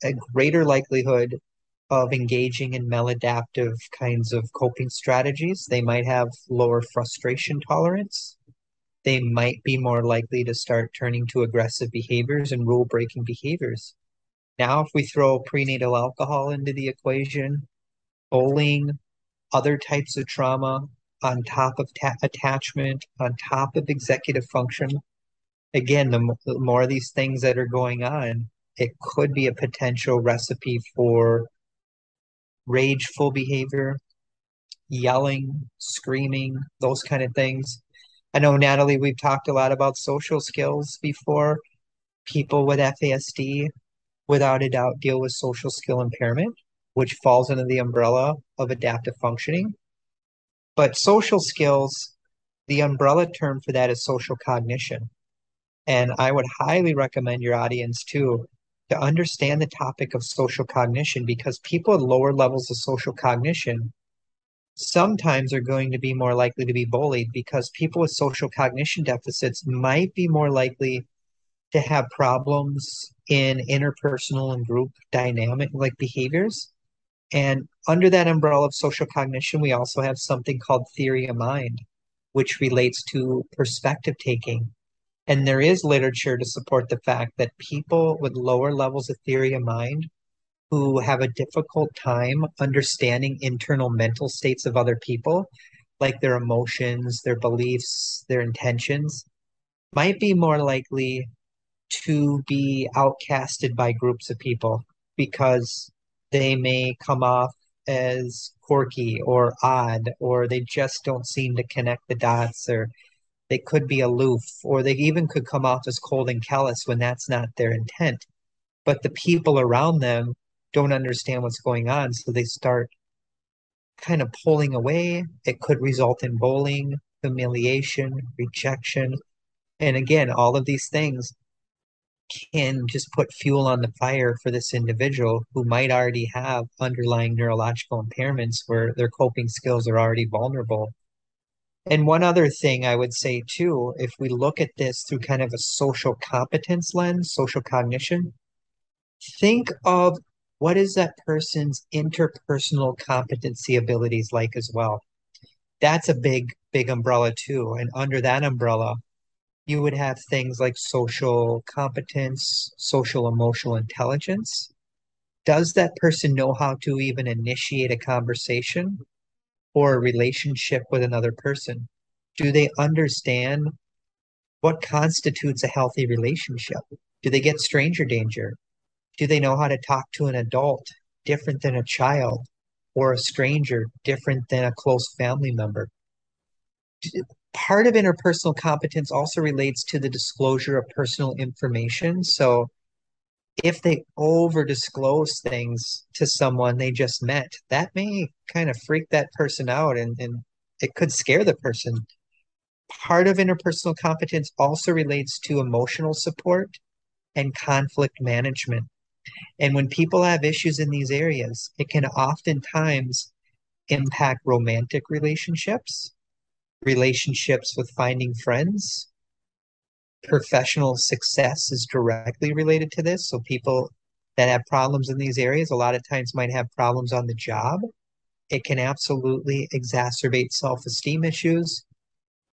a 0.03 0.13
greater 0.13 0.63
likelihood 0.63 1.39
of 1.89 2.13
engaging 2.13 2.73
in 2.73 2.89
maladaptive 2.89 3.75
kinds 3.97 4.33
of 4.33 4.51
coping 4.53 4.89
strategies. 4.89 5.65
They 5.69 5.81
might 5.81 6.05
have 6.05 6.29
lower 6.49 6.81
frustration 6.81 7.59
tolerance. 7.59 8.37
They 9.03 9.19
might 9.19 9.61
be 9.63 9.77
more 9.77 10.03
likely 10.03 10.43
to 10.45 10.55
start 10.55 10.95
turning 10.97 11.27
to 11.27 11.43
aggressive 11.43 11.91
behaviors 11.91 12.51
and 12.51 12.67
rule 12.67 12.85
breaking 12.85 13.23
behaviors. 13.23 13.93
Now, 14.57 14.81
if 14.81 14.89
we 14.93 15.03
throw 15.03 15.39
prenatal 15.39 15.97
alcohol 15.97 16.49
into 16.49 16.73
the 16.73 16.87
equation, 16.87 17.67
bullying, 18.31 18.99
other 19.53 19.77
types 19.77 20.17
of 20.17 20.27
trauma 20.27 20.87
on 21.23 21.43
top 21.43 21.79
of 21.79 21.89
ta- 21.99 22.15
attachment, 22.23 23.05
on 23.19 23.35
top 23.49 23.75
of 23.75 23.89
executive 23.89 24.45
function, 24.45 24.89
again, 25.73 26.11
the, 26.11 26.17
m- 26.17 26.31
the 26.45 26.59
more 26.59 26.83
of 26.83 26.89
these 26.89 27.11
things 27.11 27.41
that 27.41 27.57
are 27.57 27.67
going 27.67 28.03
on, 28.03 28.49
it 28.77 28.91
could 29.01 29.33
be 29.33 29.47
a 29.47 29.53
potential 29.53 30.19
recipe 30.19 30.79
for 30.95 31.47
rageful 32.67 33.31
behavior, 33.31 33.97
yelling, 34.89 35.69
screaming, 35.77 36.57
those 36.79 37.01
kind 37.03 37.23
of 37.23 37.33
things. 37.33 37.81
I 38.33 38.39
know, 38.39 38.57
Natalie, 38.57 38.97
we've 38.97 39.19
talked 39.21 39.47
a 39.47 39.53
lot 39.53 39.71
about 39.71 39.97
social 39.97 40.39
skills 40.39 40.97
before. 41.01 41.59
People 42.25 42.65
with 42.65 42.79
FASD, 42.79 43.69
without 44.27 44.63
a 44.63 44.69
doubt, 44.69 44.99
deal 44.99 45.19
with 45.19 45.31
social 45.31 45.69
skill 45.69 46.01
impairment, 46.01 46.55
which 46.93 47.17
falls 47.23 47.49
under 47.49 47.65
the 47.65 47.77
umbrella 47.77 48.35
of 48.57 48.71
adaptive 48.71 49.15
functioning. 49.21 49.73
But 50.75 50.97
social 50.97 51.39
skills, 51.39 52.15
the 52.67 52.81
umbrella 52.81 53.31
term 53.31 53.61
for 53.61 53.71
that 53.71 53.89
is 53.89 54.03
social 54.03 54.35
cognition. 54.43 55.09
And 55.87 56.11
I 56.17 56.31
would 56.31 56.45
highly 56.59 56.95
recommend 56.95 57.43
your 57.43 57.55
audience 57.55 58.03
too 58.03 58.47
to 58.89 58.99
understand 58.99 59.61
the 59.61 59.67
topic 59.67 60.13
of 60.13 60.23
social 60.23 60.65
cognition 60.65 61.25
because 61.25 61.59
people 61.59 61.93
with 61.93 62.01
lower 62.01 62.33
levels 62.33 62.69
of 62.69 62.77
social 62.77 63.13
cognition 63.13 63.93
sometimes 64.75 65.53
are 65.53 65.61
going 65.61 65.91
to 65.91 65.97
be 65.97 66.13
more 66.13 66.35
likely 66.35 66.65
to 66.65 66.73
be 66.73 66.85
bullied 66.85 67.29
because 67.33 67.69
people 67.73 68.01
with 68.01 68.11
social 68.11 68.49
cognition 68.49 69.03
deficits 69.03 69.65
might 69.65 70.13
be 70.13 70.27
more 70.27 70.51
likely 70.51 71.05
to 71.71 71.79
have 71.79 72.05
problems 72.11 73.11
in 73.27 73.59
interpersonal 73.69 74.53
and 74.53 74.65
group 74.65 74.91
dynamic 75.11 75.69
like 75.73 75.97
behaviors. 75.97 76.71
And 77.31 77.67
under 77.87 78.09
that 78.09 78.27
umbrella 78.27 78.67
of 78.67 78.75
social 78.75 79.07
cognition, 79.13 79.61
we 79.61 79.71
also 79.71 80.01
have 80.01 80.17
something 80.17 80.59
called 80.59 80.87
theory 80.95 81.27
of 81.27 81.35
mind, 81.35 81.81
which 82.33 82.59
relates 82.59 83.03
to 83.11 83.43
perspective 83.53 84.15
taking 84.19 84.71
and 85.27 85.47
there 85.47 85.61
is 85.61 85.83
literature 85.83 86.37
to 86.37 86.45
support 86.45 86.89
the 86.89 86.99
fact 86.99 87.33
that 87.37 87.57
people 87.57 88.17
with 88.19 88.33
lower 88.35 88.73
levels 88.73 89.09
of 89.09 89.17
theory 89.25 89.53
of 89.53 89.63
mind 89.63 90.07
who 90.69 90.99
have 90.99 91.21
a 91.21 91.27
difficult 91.27 91.89
time 91.95 92.45
understanding 92.59 93.37
internal 93.41 93.89
mental 93.89 94.29
states 94.29 94.65
of 94.65 94.77
other 94.77 94.97
people, 95.01 95.45
like 95.99 96.19
their 96.21 96.35
emotions, 96.35 97.21
their 97.23 97.39
beliefs, 97.39 98.23
their 98.29 98.41
intentions, 98.41 99.25
might 99.93 100.19
be 100.19 100.33
more 100.33 100.61
likely 100.61 101.27
to 102.03 102.43
be 102.47 102.89
outcasted 102.95 103.75
by 103.75 103.91
groups 103.91 104.29
of 104.29 104.39
people 104.39 104.83
because 105.17 105.91
they 106.31 106.55
may 106.55 106.95
come 106.99 107.23
off 107.23 107.53
as 107.87 108.51
quirky 108.61 109.21
or 109.21 109.53
odd, 109.63 110.09
or 110.19 110.47
they 110.47 110.61
just 110.61 111.03
don't 111.03 111.27
seem 111.27 111.55
to 111.55 111.67
connect 111.67 112.01
the 112.07 112.15
dots 112.15 112.67
or 112.69 112.89
they 113.49 113.59
could 113.59 113.87
be 113.87 113.99
aloof, 113.99 114.41
or 114.63 114.81
they 114.81 114.93
even 114.93 115.27
could 115.27 115.45
come 115.45 115.65
off 115.65 115.81
as 115.87 115.99
cold 115.99 116.29
and 116.29 116.45
callous 116.45 116.81
when 116.85 116.97
that's 116.97 117.29
not 117.29 117.49
their 117.57 117.71
intent. 117.71 118.25
But 118.83 119.03
the 119.03 119.11
people 119.11 119.59
around 119.59 119.99
them 119.99 120.33
don't 120.73 120.91
understand 120.93 121.43
what's 121.43 121.61
going 121.61 121.87
on, 121.87 122.13
so 122.13 122.31
they 122.31 122.43
start 122.43 122.89
kind 123.97 124.21
of 124.21 124.33
pulling 124.43 124.73
away. 124.73 125.25
It 125.45 125.59
could 125.59 125.81
result 125.81 126.23
in 126.23 126.37
bullying, 126.37 126.95
humiliation, 127.21 128.19
rejection. 128.37 129.15
And 129.79 129.95
again, 129.95 130.31
all 130.31 130.55
of 130.57 130.65
these 130.65 130.89
things 130.89 131.31
can 132.53 132.87
just 132.87 133.11
put 133.11 133.33
fuel 133.33 133.67
on 133.67 133.81
the 133.81 133.91
fire 133.99 134.35
for 134.41 134.51
this 134.51 134.73
individual 134.73 135.43
who 135.53 135.63
might 135.63 135.91
already 135.91 136.29
have 136.33 136.65
underlying 136.79 137.35
neurological 137.35 138.03
impairments 138.03 138.63
where 138.67 138.93
their 138.95 139.09
coping 139.09 139.47
skills 139.47 139.87
are 139.87 139.99
already 139.99 140.25
vulnerable 140.25 140.91
and 141.87 142.07
one 142.07 142.23
other 142.23 142.49
thing 142.49 142.83
I 142.83 142.95
would 142.95 143.13
say 143.13 143.43
too, 143.47 143.93
if 143.97 144.11
we 144.19 144.27
look 144.27 144.59
at 144.59 144.71
this 144.75 145.03
through 145.03 145.19
kind 145.19 145.43
of 145.43 145.51
a 145.53 145.59
social 145.59 146.15
competence 146.15 146.95
lens, 146.95 147.31
social 147.31 147.61
cognition, 147.61 148.33
think 149.39 149.69
of 149.83 150.17
what 150.57 150.77
is 150.77 150.95
that 150.95 151.13
person's 151.27 151.85
interpersonal 151.93 152.97
competency 152.97 153.75
abilities 153.75 154.29
like 154.31 154.55
as 154.55 154.71
well. 154.73 154.99
That's 155.79 156.09
a 156.09 156.15
big, 156.15 156.53
big 156.71 156.89
umbrella 156.89 157.33
too. 157.37 157.73
And 157.73 157.89
under 157.93 158.19
that 158.19 158.43
umbrella, 158.43 158.95
you 159.65 159.81
would 159.81 159.95
have 159.95 160.19
things 160.29 160.59
like 160.59 160.77
social 160.77 161.63
competence, 161.67 162.71
social 162.77 163.27
emotional 163.27 163.75
intelligence. 163.75 164.71
Does 165.45 165.73
that 165.73 165.95
person 165.97 166.33
know 166.33 166.53
how 166.53 166.77
to 166.83 166.99
even 166.99 167.27
initiate 167.27 167.91
a 167.91 167.97
conversation? 167.97 168.99
or 169.75 169.93
a 169.93 169.99
relationship 169.99 170.83
with 170.89 171.03
another 171.03 171.31
person? 171.31 171.87
Do 172.37 172.51
they 172.51 172.69
understand 172.79 173.67
what 174.61 174.81
constitutes 174.81 175.63
a 175.63 175.67
healthy 175.67 176.07
relationship? 176.07 176.79
Do 177.21 177.29
they 177.29 177.41
get 177.41 177.59
stranger 177.59 178.05
danger? 178.05 178.53
Do 179.17 179.27
they 179.27 179.39
know 179.39 179.57
how 179.57 179.67
to 179.67 179.77
talk 179.77 180.05
to 180.13 180.27
an 180.27 180.35
adult 180.35 180.87
different 181.25 181.61
than 181.61 181.75
a 181.75 181.83
child 181.85 182.47
or 182.95 183.13
a 183.13 183.17
stranger 183.17 183.85
different 184.03 184.47
than 184.49 184.63
a 184.63 184.73
close 184.75 185.13
family 185.17 185.51
member? 185.51 185.89
Part 187.55 187.87
of 187.87 187.93
interpersonal 187.93 188.55
competence 188.55 189.11
also 189.11 189.41
relates 189.41 189.83
to 189.85 189.97
the 189.97 190.09
disclosure 190.09 190.77
of 190.77 190.89
personal 190.89 191.33
information. 191.39 192.23
So 192.23 192.67
if 193.63 193.81
they 193.81 194.03
over 194.17 194.65
disclose 194.65 195.39
things 195.39 196.05
to 196.15 196.27
someone 196.27 196.77
they 196.77 196.91
just 196.91 197.23
met, 197.23 197.53
that 197.69 197.95
may 197.95 198.27
kind 198.53 198.69
of 198.69 198.77
freak 198.85 199.09
that 199.09 199.31
person 199.33 199.69
out 199.69 199.97
and, 199.97 200.19
and 200.19 200.43
it 200.81 200.93
could 200.95 201.11
scare 201.11 201.45
the 201.45 201.55
person. 201.55 202.05
Part 202.89 203.27
of 203.27 203.37
interpersonal 203.37 203.95
competence 203.97 204.51
also 204.59 204.91
relates 204.91 205.39
to 205.45 205.61
emotional 205.61 206.13
support 206.13 206.77
and 207.35 207.55
conflict 207.55 208.19
management. 208.19 208.85
And 209.59 209.73
when 209.73 209.87
people 209.87 210.23
have 210.23 210.43
issues 210.43 210.79
in 210.79 210.89
these 210.89 211.09
areas, 211.09 211.71
it 211.77 211.89
can 211.89 212.05
oftentimes 212.05 213.31
impact 213.87 214.41
romantic 214.45 215.03
relationships, 215.09 216.13
relationships 216.85 217.75
with 217.75 217.89
finding 217.91 218.33
friends. 218.33 219.09
Professional 220.23 220.95
success 220.97 221.71
is 221.71 221.87
directly 221.91 222.53
related 222.53 222.91
to 222.91 223.03
this. 223.03 223.29
So 223.29 223.39
people 223.39 223.91
that 224.37 224.49
have 224.49 224.61
problems 224.67 225.09
in 225.09 225.17
these 225.17 225.37
areas 225.37 225.71
a 225.71 225.75
lot 225.75 225.95
of 225.95 226.07
times 226.07 226.35
might 226.35 226.51
have 226.51 226.67
problems 226.75 227.13
on 227.13 227.27
the 227.27 227.35
job. 227.35 227.79
It 228.49 228.63
can 228.63 228.79
absolutely 228.79 229.67
exacerbate 229.73 230.51
self-esteem 230.51 231.23
issues. 231.23 231.85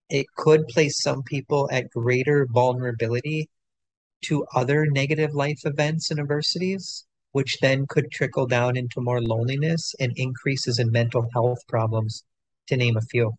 It 0.09 0.27
could 0.37 0.67
place 0.69 1.03
some 1.03 1.23
people 1.23 1.69
at 1.73 1.91
greater 1.91 2.47
vulnerability 2.51 3.49
to 4.27 4.47
other 4.55 4.87
negative 4.87 5.35
life 5.35 5.61
events 5.65 6.11
and 6.11 6.21
adversities, 6.21 7.07
which 7.33 7.59
then 7.61 7.87
could 7.89 8.11
trickle 8.11 8.47
down 8.47 8.77
into 8.77 9.01
more 9.01 9.21
loneliness 9.21 9.95
and 9.99 10.13
increases 10.17 10.79
in 10.79 10.91
mental 10.91 11.29
health 11.33 11.59
problems, 11.69 12.25
to 12.69 12.77
name 12.77 12.97
a 12.97 13.01
few. 13.01 13.33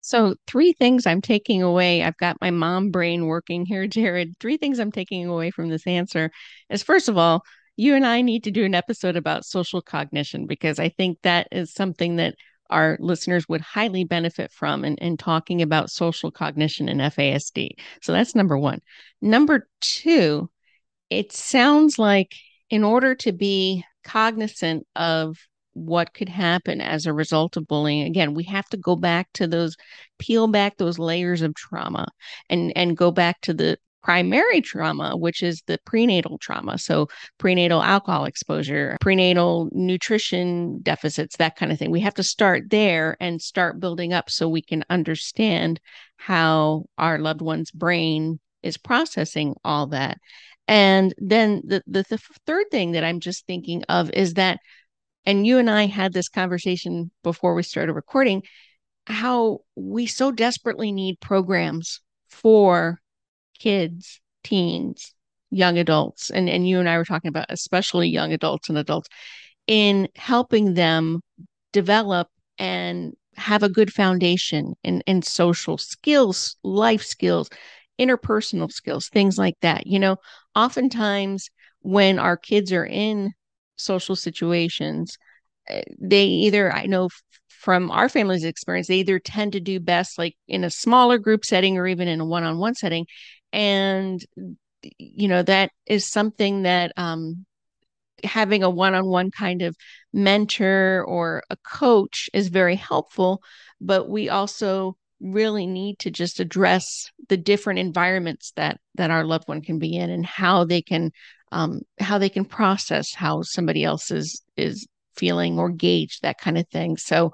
So, 0.00 0.34
three 0.46 0.72
things 0.72 1.06
I'm 1.06 1.20
taking 1.20 1.62
away. 1.62 2.02
I've 2.02 2.16
got 2.16 2.40
my 2.40 2.50
mom 2.50 2.90
brain 2.90 3.26
working 3.26 3.66
here, 3.66 3.86
Jared. 3.88 4.34
Three 4.40 4.56
things 4.56 4.78
I'm 4.78 4.92
taking 4.92 5.26
away 5.26 5.50
from 5.50 5.68
this 5.68 5.86
answer 5.86 6.30
is 6.70 6.82
first 6.82 7.08
of 7.08 7.18
all, 7.18 7.44
you 7.76 7.94
and 7.94 8.06
I 8.06 8.22
need 8.22 8.44
to 8.44 8.50
do 8.50 8.64
an 8.64 8.74
episode 8.74 9.16
about 9.16 9.44
social 9.44 9.80
cognition 9.80 10.46
because 10.46 10.78
I 10.78 10.90
think 10.90 11.18
that 11.22 11.48
is 11.50 11.72
something 11.72 12.16
that 12.16 12.34
our 12.68 12.96
listeners 13.00 13.48
would 13.48 13.60
highly 13.60 14.04
benefit 14.04 14.52
from 14.52 14.84
in, 14.84 14.96
in 14.96 15.16
talking 15.16 15.60
about 15.62 15.90
social 15.90 16.30
cognition 16.30 16.88
in 16.88 16.98
FASD. 16.98 17.70
So 18.02 18.12
that's 18.12 18.34
number 18.34 18.56
one. 18.56 18.80
Number 19.20 19.68
two, 19.80 20.50
it 21.10 21.32
sounds 21.32 21.98
like 21.98 22.34
in 22.70 22.84
order 22.84 23.14
to 23.16 23.32
be 23.32 23.84
cognizant 24.04 24.86
of 24.94 25.36
what 25.72 26.12
could 26.14 26.28
happen 26.28 26.80
as 26.80 27.06
a 27.06 27.12
result 27.12 27.56
of 27.56 27.66
bullying 27.66 28.02
again 28.02 28.34
we 28.34 28.44
have 28.44 28.66
to 28.68 28.76
go 28.76 28.96
back 28.96 29.28
to 29.32 29.46
those 29.46 29.76
peel 30.18 30.46
back 30.46 30.76
those 30.76 30.98
layers 30.98 31.42
of 31.42 31.54
trauma 31.54 32.06
and 32.48 32.72
and 32.76 32.96
go 32.96 33.10
back 33.10 33.40
to 33.40 33.54
the 33.54 33.78
primary 34.02 34.60
trauma, 34.60 35.16
which 35.16 35.42
is 35.42 35.62
the 35.66 35.78
prenatal 35.84 36.38
trauma. 36.38 36.78
So, 36.78 37.08
prenatal 37.38 37.82
alcohol 37.82 38.24
exposure, 38.24 38.96
prenatal 39.00 39.68
nutrition 39.72 40.80
deficits, 40.82 41.36
that 41.36 41.56
kind 41.56 41.72
of 41.72 41.78
thing. 41.78 41.90
We 41.90 42.00
have 42.00 42.14
to 42.14 42.22
start 42.22 42.70
there 42.70 43.16
and 43.20 43.40
start 43.40 43.80
building 43.80 44.12
up 44.12 44.30
so 44.30 44.48
we 44.48 44.62
can 44.62 44.84
understand 44.90 45.80
how 46.16 46.86
our 46.98 47.18
loved 47.18 47.42
one's 47.42 47.70
brain 47.70 48.40
is 48.62 48.76
processing 48.76 49.54
all 49.64 49.88
that. 49.88 50.18
And 50.68 51.14
then 51.18 51.62
the, 51.64 51.82
the, 51.86 52.04
the 52.08 52.18
third 52.46 52.66
thing 52.70 52.92
that 52.92 53.04
I'm 53.04 53.20
just 53.20 53.46
thinking 53.46 53.82
of 53.88 54.10
is 54.10 54.34
that, 54.34 54.60
and 55.26 55.46
you 55.46 55.58
and 55.58 55.70
I 55.70 55.86
had 55.86 56.12
this 56.12 56.28
conversation 56.28 57.10
before 57.22 57.54
we 57.54 57.62
started 57.62 57.92
recording, 57.92 58.42
how 59.06 59.60
we 59.76 60.06
so 60.06 60.30
desperately 60.30 60.92
need 60.92 61.20
programs 61.20 62.00
for 62.28 63.00
kids, 63.58 64.20
teens, 64.44 65.14
young 65.50 65.78
adults, 65.78 66.30
and, 66.30 66.48
and 66.48 66.68
you 66.68 66.80
and 66.80 66.88
I 66.88 66.96
were 66.96 67.04
talking 67.04 67.28
about 67.28 67.46
especially 67.48 68.08
young 68.08 68.32
adults 68.32 68.68
and 68.68 68.78
adults 68.78 69.08
in 69.66 70.08
helping 70.16 70.74
them 70.74 71.20
develop 71.72 72.28
and 72.58 73.14
have 73.36 73.62
a 73.62 73.68
good 73.68 73.92
foundation 73.92 74.74
in, 74.82 75.02
in 75.06 75.22
social 75.22 75.78
skills, 75.78 76.56
life 76.62 77.02
skills, 77.02 77.48
interpersonal 77.98 78.70
skills, 78.70 79.08
things 79.08 79.38
like 79.38 79.56
that. 79.60 79.86
You 79.86 79.98
know, 79.98 80.16
oftentimes 80.54 81.50
when 81.80 82.18
our 82.18 82.36
kids 82.36 82.72
are 82.72 82.84
in 82.84 83.32
social 83.80 84.16
situations, 84.16 85.16
eh, 85.68 85.82
they 86.00 86.24
either, 86.24 86.72
I 86.72 86.86
know 86.86 87.08
from 87.48 87.90
our 87.90 88.08
family's 88.08 88.44
experience, 88.44 88.88
they 88.88 89.00
either 89.00 89.18
tend 89.18 89.52
to 89.52 89.60
do 89.60 89.80
best 89.80 90.18
like 90.18 90.36
in 90.48 90.64
a 90.64 90.70
smaller 90.70 91.18
group 91.18 91.44
setting 91.44 91.78
or 91.78 91.86
even 91.86 92.08
in 92.08 92.20
a 92.20 92.24
one 92.24 92.44
on 92.44 92.58
one 92.58 92.74
setting. 92.74 93.06
And 93.52 94.24
you 94.98 95.28
know 95.28 95.42
that 95.42 95.70
is 95.86 96.06
something 96.06 96.62
that 96.62 96.92
um, 96.96 97.44
having 98.24 98.62
a 98.62 98.70
one-on-one 98.70 99.30
kind 99.30 99.62
of 99.62 99.76
mentor 100.12 101.04
or 101.06 101.42
a 101.50 101.56
coach 101.56 102.28
is 102.32 102.48
very 102.48 102.76
helpful 102.76 103.42
but 103.80 104.08
we 104.08 104.28
also 104.28 104.96
really 105.20 105.66
need 105.66 105.98
to 105.98 106.10
just 106.10 106.40
address 106.40 107.10
the 107.28 107.36
different 107.36 107.78
environments 107.78 108.52
that 108.56 108.80
that 108.94 109.10
our 109.10 109.24
loved 109.24 109.48
one 109.48 109.60
can 109.60 109.78
be 109.78 109.96
in 109.96 110.10
and 110.10 110.24
how 110.24 110.64
they 110.64 110.82
can 110.82 111.10
um, 111.52 111.82
how 111.98 112.18
they 112.18 112.28
can 112.28 112.44
process 112.44 113.14
how 113.14 113.42
somebody 113.42 113.84
else 113.84 114.10
is 114.10 114.42
is 114.56 114.86
feeling 115.16 115.58
or 115.58 115.68
gauge 115.68 116.20
that 116.20 116.38
kind 116.38 116.56
of 116.58 116.68
thing. 116.68 116.96
So 116.96 117.32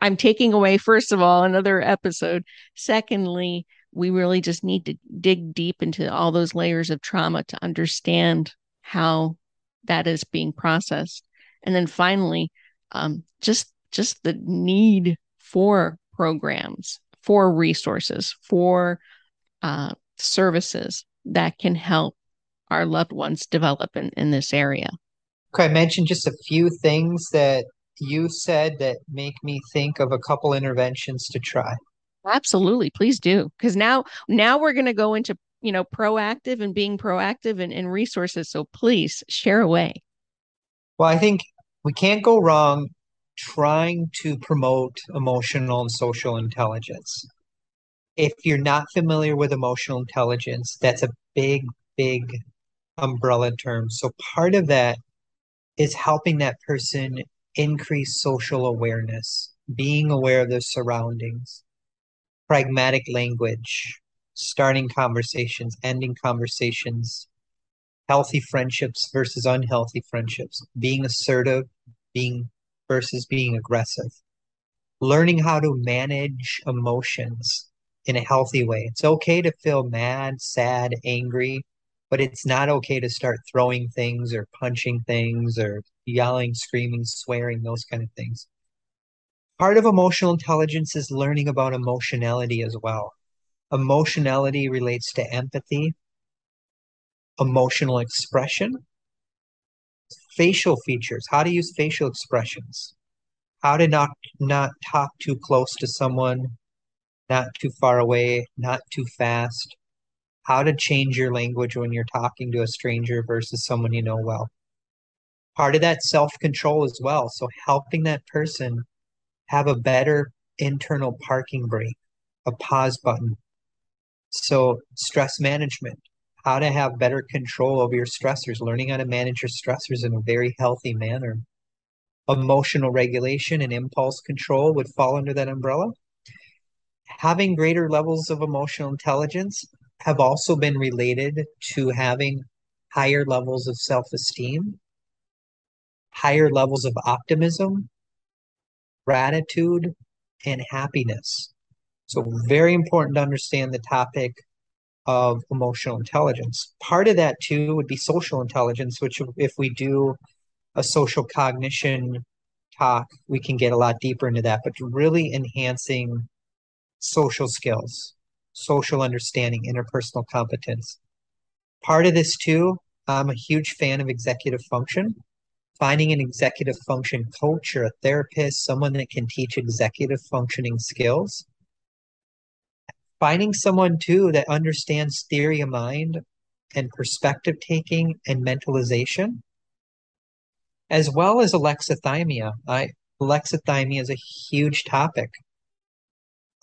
i'm 0.00 0.16
taking 0.16 0.52
away 0.52 0.78
first 0.78 1.12
of 1.12 1.22
all 1.22 1.44
another 1.44 1.80
episode. 1.80 2.44
Secondly 2.74 3.66
we 3.92 4.10
really 4.10 4.40
just 4.40 4.62
need 4.62 4.84
to 4.84 4.94
dig 5.20 5.54
deep 5.54 5.82
into 5.82 6.12
all 6.12 6.30
those 6.30 6.54
layers 6.54 6.90
of 6.90 7.00
trauma 7.00 7.42
to 7.44 7.62
understand 7.62 8.52
how 8.82 9.36
that 9.84 10.06
is 10.06 10.22
being 10.24 10.52
processed. 10.52 11.26
And 11.62 11.74
then 11.74 11.86
finally 11.86 12.50
um, 12.92 13.24
just 13.40 13.72
just 13.90 14.22
the 14.22 14.38
need 14.38 15.16
for 15.38 15.98
programs 16.12 17.00
for 17.22 17.52
resources 17.52 18.36
for 18.42 18.98
uh, 19.62 19.92
services 20.16 21.04
that 21.24 21.58
can 21.58 21.74
help 21.74 22.16
our 22.70 22.86
loved 22.86 23.12
ones 23.12 23.46
develop 23.46 23.96
in, 23.96 24.10
in 24.16 24.30
this 24.30 24.52
area 24.52 24.88
okay 25.54 25.64
i 25.64 25.68
mentioned 25.68 26.06
just 26.06 26.26
a 26.26 26.36
few 26.46 26.70
things 26.82 27.28
that 27.32 27.64
you 27.98 28.28
said 28.28 28.78
that 28.78 28.96
make 29.10 29.34
me 29.42 29.58
think 29.72 29.98
of 29.98 30.12
a 30.12 30.18
couple 30.18 30.52
interventions 30.52 31.26
to 31.28 31.38
try 31.38 31.74
Absolutely. 32.26 32.90
Please 32.90 33.20
do. 33.20 33.50
Because 33.58 33.76
now 33.76 34.04
now 34.28 34.58
we're 34.58 34.72
going 34.72 34.86
to 34.86 34.94
go 34.94 35.14
into, 35.14 35.36
you 35.62 35.72
know, 35.72 35.84
proactive 35.84 36.60
and 36.60 36.74
being 36.74 36.98
proactive 36.98 37.60
and, 37.60 37.72
and 37.72 37.90
resources. 37.90 38.50
So 38.50 38.64
please 38.72 39.22
share 39.28 39.60
away. 39.60 39.94
Well, 40.98 41.08
I 41.08 41.18
think 41.18 41.42
we 41.84 41.92
can't 41.92 42.22
go 42.22 42.38
wrong 42.38 42.88
trying 43.38 44.10
to 44.22 44.38
promote 44.38 44.96
emotional 45.14 45.82
and 45.82 45.90
social 45.90 46.36
intelligence. 46.36 47.26
If 48.16 48.32
you're 48.44 48.58
not 48.58 48.86
familiar 48.94 49.36
with 49.36 49.52
emotional 49.52 49.98
intelligence, 49.98 50.78
that's 50.80 51.02
a 51.02 51.10
big, 51.34 51.62
big 51.98 52.22
umbrella 52.98 53.54
term. 53.56 53.90
So 53.90 54.12
part 54.34 54.54
of 54.54 54.66
that 54.68 54.98
is 55.76 55.94
helping 55.94 56.38
that 56.38 56.60
person 56.66 57.18
increase 57.54 58.20
social 58.20 58.66
awareness, 58.66 59.52
being 59.74 60.10
aware 60.10 60.42
of 60.42 60.50
their 60.50 60.60
surroundings, 60.60 61.64
pragmatic 62.48 63.04
language, 63.12 64.00
starting 64.34 64.88
conversations, 64.88 65.76
ending 65.82 66.14
conversations, 66.22 67.28
healthy 68.08 68.40
friendships 68.40 69.10
versus 69.12 69.44
unhealthy 69.44 70.02
friendships, 70.08 70.64
being 70.78 71.04
assertive, 71.04 71.64
being 72.14 72.48
versus 72.88 73.26
being 73.26 73.56
aggressive, 73.56 74.10
learning 75.00 75.38
how 75.38 75.60
to 75.60 75.76
manage 75.84 76.60
emotions 76.66 77.68
in 78.06 78.16
a 78.16 78.24
healthy 78.24 78.64
way. 78.64 78.86
It's 78.88 79.04
okay 79.04 79.42
to 79.42 79.52
feel 79.62 79.84
mad, 79.84 80.40
sad, 80.40 80.94
angry, 81.04 81.62
but 82.10 82.20
it's 82.20 82.46
not 82.46 82.68
okay 82.68 83.00
to 83.00 83.10
start 83.10 83.40
throwing 83.50 83.88
things 83.88 84.34
or 84.34 84.46
punching 84.60 85.00
things 85.06 85.58
or 85.58 85.82
yelling, 86.04 86.54
screaming, 86.54 87.04
swearing, 87.04 87.62
those 87.62 87.84
kind 87.84 88.02
of 88.02 88.10
things. 88.12 88.46
Part 89.58 89.78
of 89.78 89.84
emotional 89.84 90.32
intelligence 90.32 90.94
is 90.96 91.10
learning 91.10 91.48
about 91.48 91.74
emotionality 91.74 92.62
as 92.62 92.76
well. 92.82 93.12
Emotionality 93.72 94.68
relates 94.68 95.12
to 95.14 95.32
empathy, 95.32 95.94
emotional 97.38 97.98
expression, 97.98 98.86
facial 100.36 100.76
features, 100.84 101.26
how 101.30 101.42
to 101.42 101.50
use 101.50 101.72
facial 101.76 102.08
expressions, 102.08 102.94
how 103.62 103.76
to 103.76 103.88
not 103.88 104.10
not 104.40 104.70
talk 104.90 105.10
too 105.20 105.36
close 105.36 105.72
to 105.76 105.86
someone, 105.86 106.56
not 107.30 107.48
too 107.60 107.70
far 107.80 107.98
away, 107.98 108.46
not 108.56 108.80
too 108.92 109.04
fast, 109.18 109.75
how 110.46 110.62
to 110.62 110.74
change 110.74 111.18
your 111.18 111.32
language 111.32 111.76
when 111.76 111.92
you're 111.92 112.04
talking 112.04 112.52
to 112.52 112.62
a 112.62 112.68
stranger 112.68 113.24
versus 113.26 113.66
someone 113.66 113.92
you 113.92 114.02
know 114.02 114.16
well. 114.16 114.48
Part 115.56 115.74
of 115.74 115.80
that 115.80 116.02
self-control 116.02 116.84
as 116.84 117.00
well. 117.02 117.28
So 117.28 117.48
helping 117.66 118.04
that 118.04 118.26
person 118.26 118.84
have 119.46 119.66
a 119.66 119.74
better 119.74 120.30
internal 120.58 121.18
parking 121.20 121.66
brake, 121.66 121.96
a 122.46 122.52
pause 122.52 122.96
button. 122.98 123.36
So, 124.30 124.80
stress 124.94 125.40
management, 125.40 125.98
how 126.44 126.58
to 126.58 126.70
have 126.70 126.98
better 126.98 127.24
control 127.28 127.80
over 127.80 127.94
your 127.94 128.06
stressors, 128.06 128.60
learning 128.60 128.90
how 128.90 128.98
to 128.98 129.04
manage 129.04 129.42
your 129.42 129.48
stressors 129.48 130.04
in 130.04 130.14
a 130.14 130.20
very 130.20 130.54
healthy 130.58 130.94
manner. 130.94 131.38
Emotional 132.28 132.90
regulation 132.90 133.62
and 133.62 133.72
impulse 133.72 134.20
control 134.20 134.74
would 134.74 134.88
fall 134.88 135.16
under 135.16 135.32
that 135.34 135.48
umbrella. 135.48 135.90
Having 137.18 137.56
greater 137.56 137.88
levels 137.88 138.30
of 138.30 138.42
emotional 138.42 138.90
intelligence 138.90 139.64
have 140.00 140.20
also 140.20 140.56
been 140.56 140.78
related 140.78 141.44
to 141.74 141.90
having 141.90 142.42
higher 142.92 143.24
levels 143.26 143.66
of 143.66 143.76
self 143.76 144.06
esteem, 144.12 144.78
higher 146.10 146.50
levels 146.50 146.84
of 146.84 146.94
optimism, 147.04 147.88
gratitude, 149.06 149.94
and 150.44 150.62
happiness. 150.70 151.52
So, 152.06 152.24
very 152.46 152.74
important 152.74 153.16
to 153.16 153.22
understand 153.22 153.72
the 153.72 153.80
topic 153.80 154.32
of 155.06 155.42
emotional 155.50 155.96
intelligence. 155.96 156.74
Part 156.80 157.08
of 157.08 157.16
that, 157.16 157.36
too, 157.42 157.76
would 157.76 157.86
be 157.86 157.96
social 157.96 158.40
intelligence, 158.40 159.00
which, 159.00 159.20
if 159.36 159.52
we 159.58 159.70
do 159.70 160.14
a 160.74 160.82
social 160.82 161.24
cognition 161.24 162.24
talk, 162.78 163.06
we 163.28 163.40
can 163.40 163.56
get 163.56 163.72
a 163.72 163.76
lot 163.76 163.96
deeper 164.00 164.28
into 164.28 164.42
that, 164.42 164.60
but 164.64 164.72
really 164.80 165.32
enhancing 165.32 166.28
social 166.98 167.48
skills, 167.48 168.14
social 168.56 169.02
understanding, 169.02 169.64
interpersonal 169.64 170.24
competence. 170.32 170.98
Part 171.82 172.06
of 172.06 172.14
this, 172.14 172.36
too, 172.36 172.76
I'm 173.06 173.30
a 173.30 173.34
huge 173.34 173.74
fan 173.78 174.00
of 174.00 174.08
executive 174.08 174.62
function. 174.70 175.14
Finding 175.78 176.10
an 176.12 176.20
executive 176.20 176.76
function 176.86 177.26
coach 177.38 177.76
or 177.76 177.84
a 177.84 177.90
therapist, 178.02 178.64
someone 178.64 178.94
that 178.94 179.10
can 179.10 179.26
teach 179.28 179.58
executive 179.58 180.20
functioning 180.30 180.78
skills. 180.78 181.44
Finding 183.20 183.52
someone, 183.52 183.98
too, 184.02 184.32
that 184.32 184.48
understands 184.48 185.24
theory 185.28 185.60
of 185.60 185.68
mind 185.68 186.20
and 186.74 186.88
perspective 186.90 187.56
taking 187.60 188.14
and 188.26 188.44
mentalization 188.44 189.40
as 190.90 191.10
well 191.10 191.40
as 191.40 191.52
alexithymia. 191.52 192.52
I, 192.66 192.90
alexithymia 193.20 194.00
is 194.00 194.10
a 194.10 194.14
huge 194.14 194.84
topic. 194.84 195.30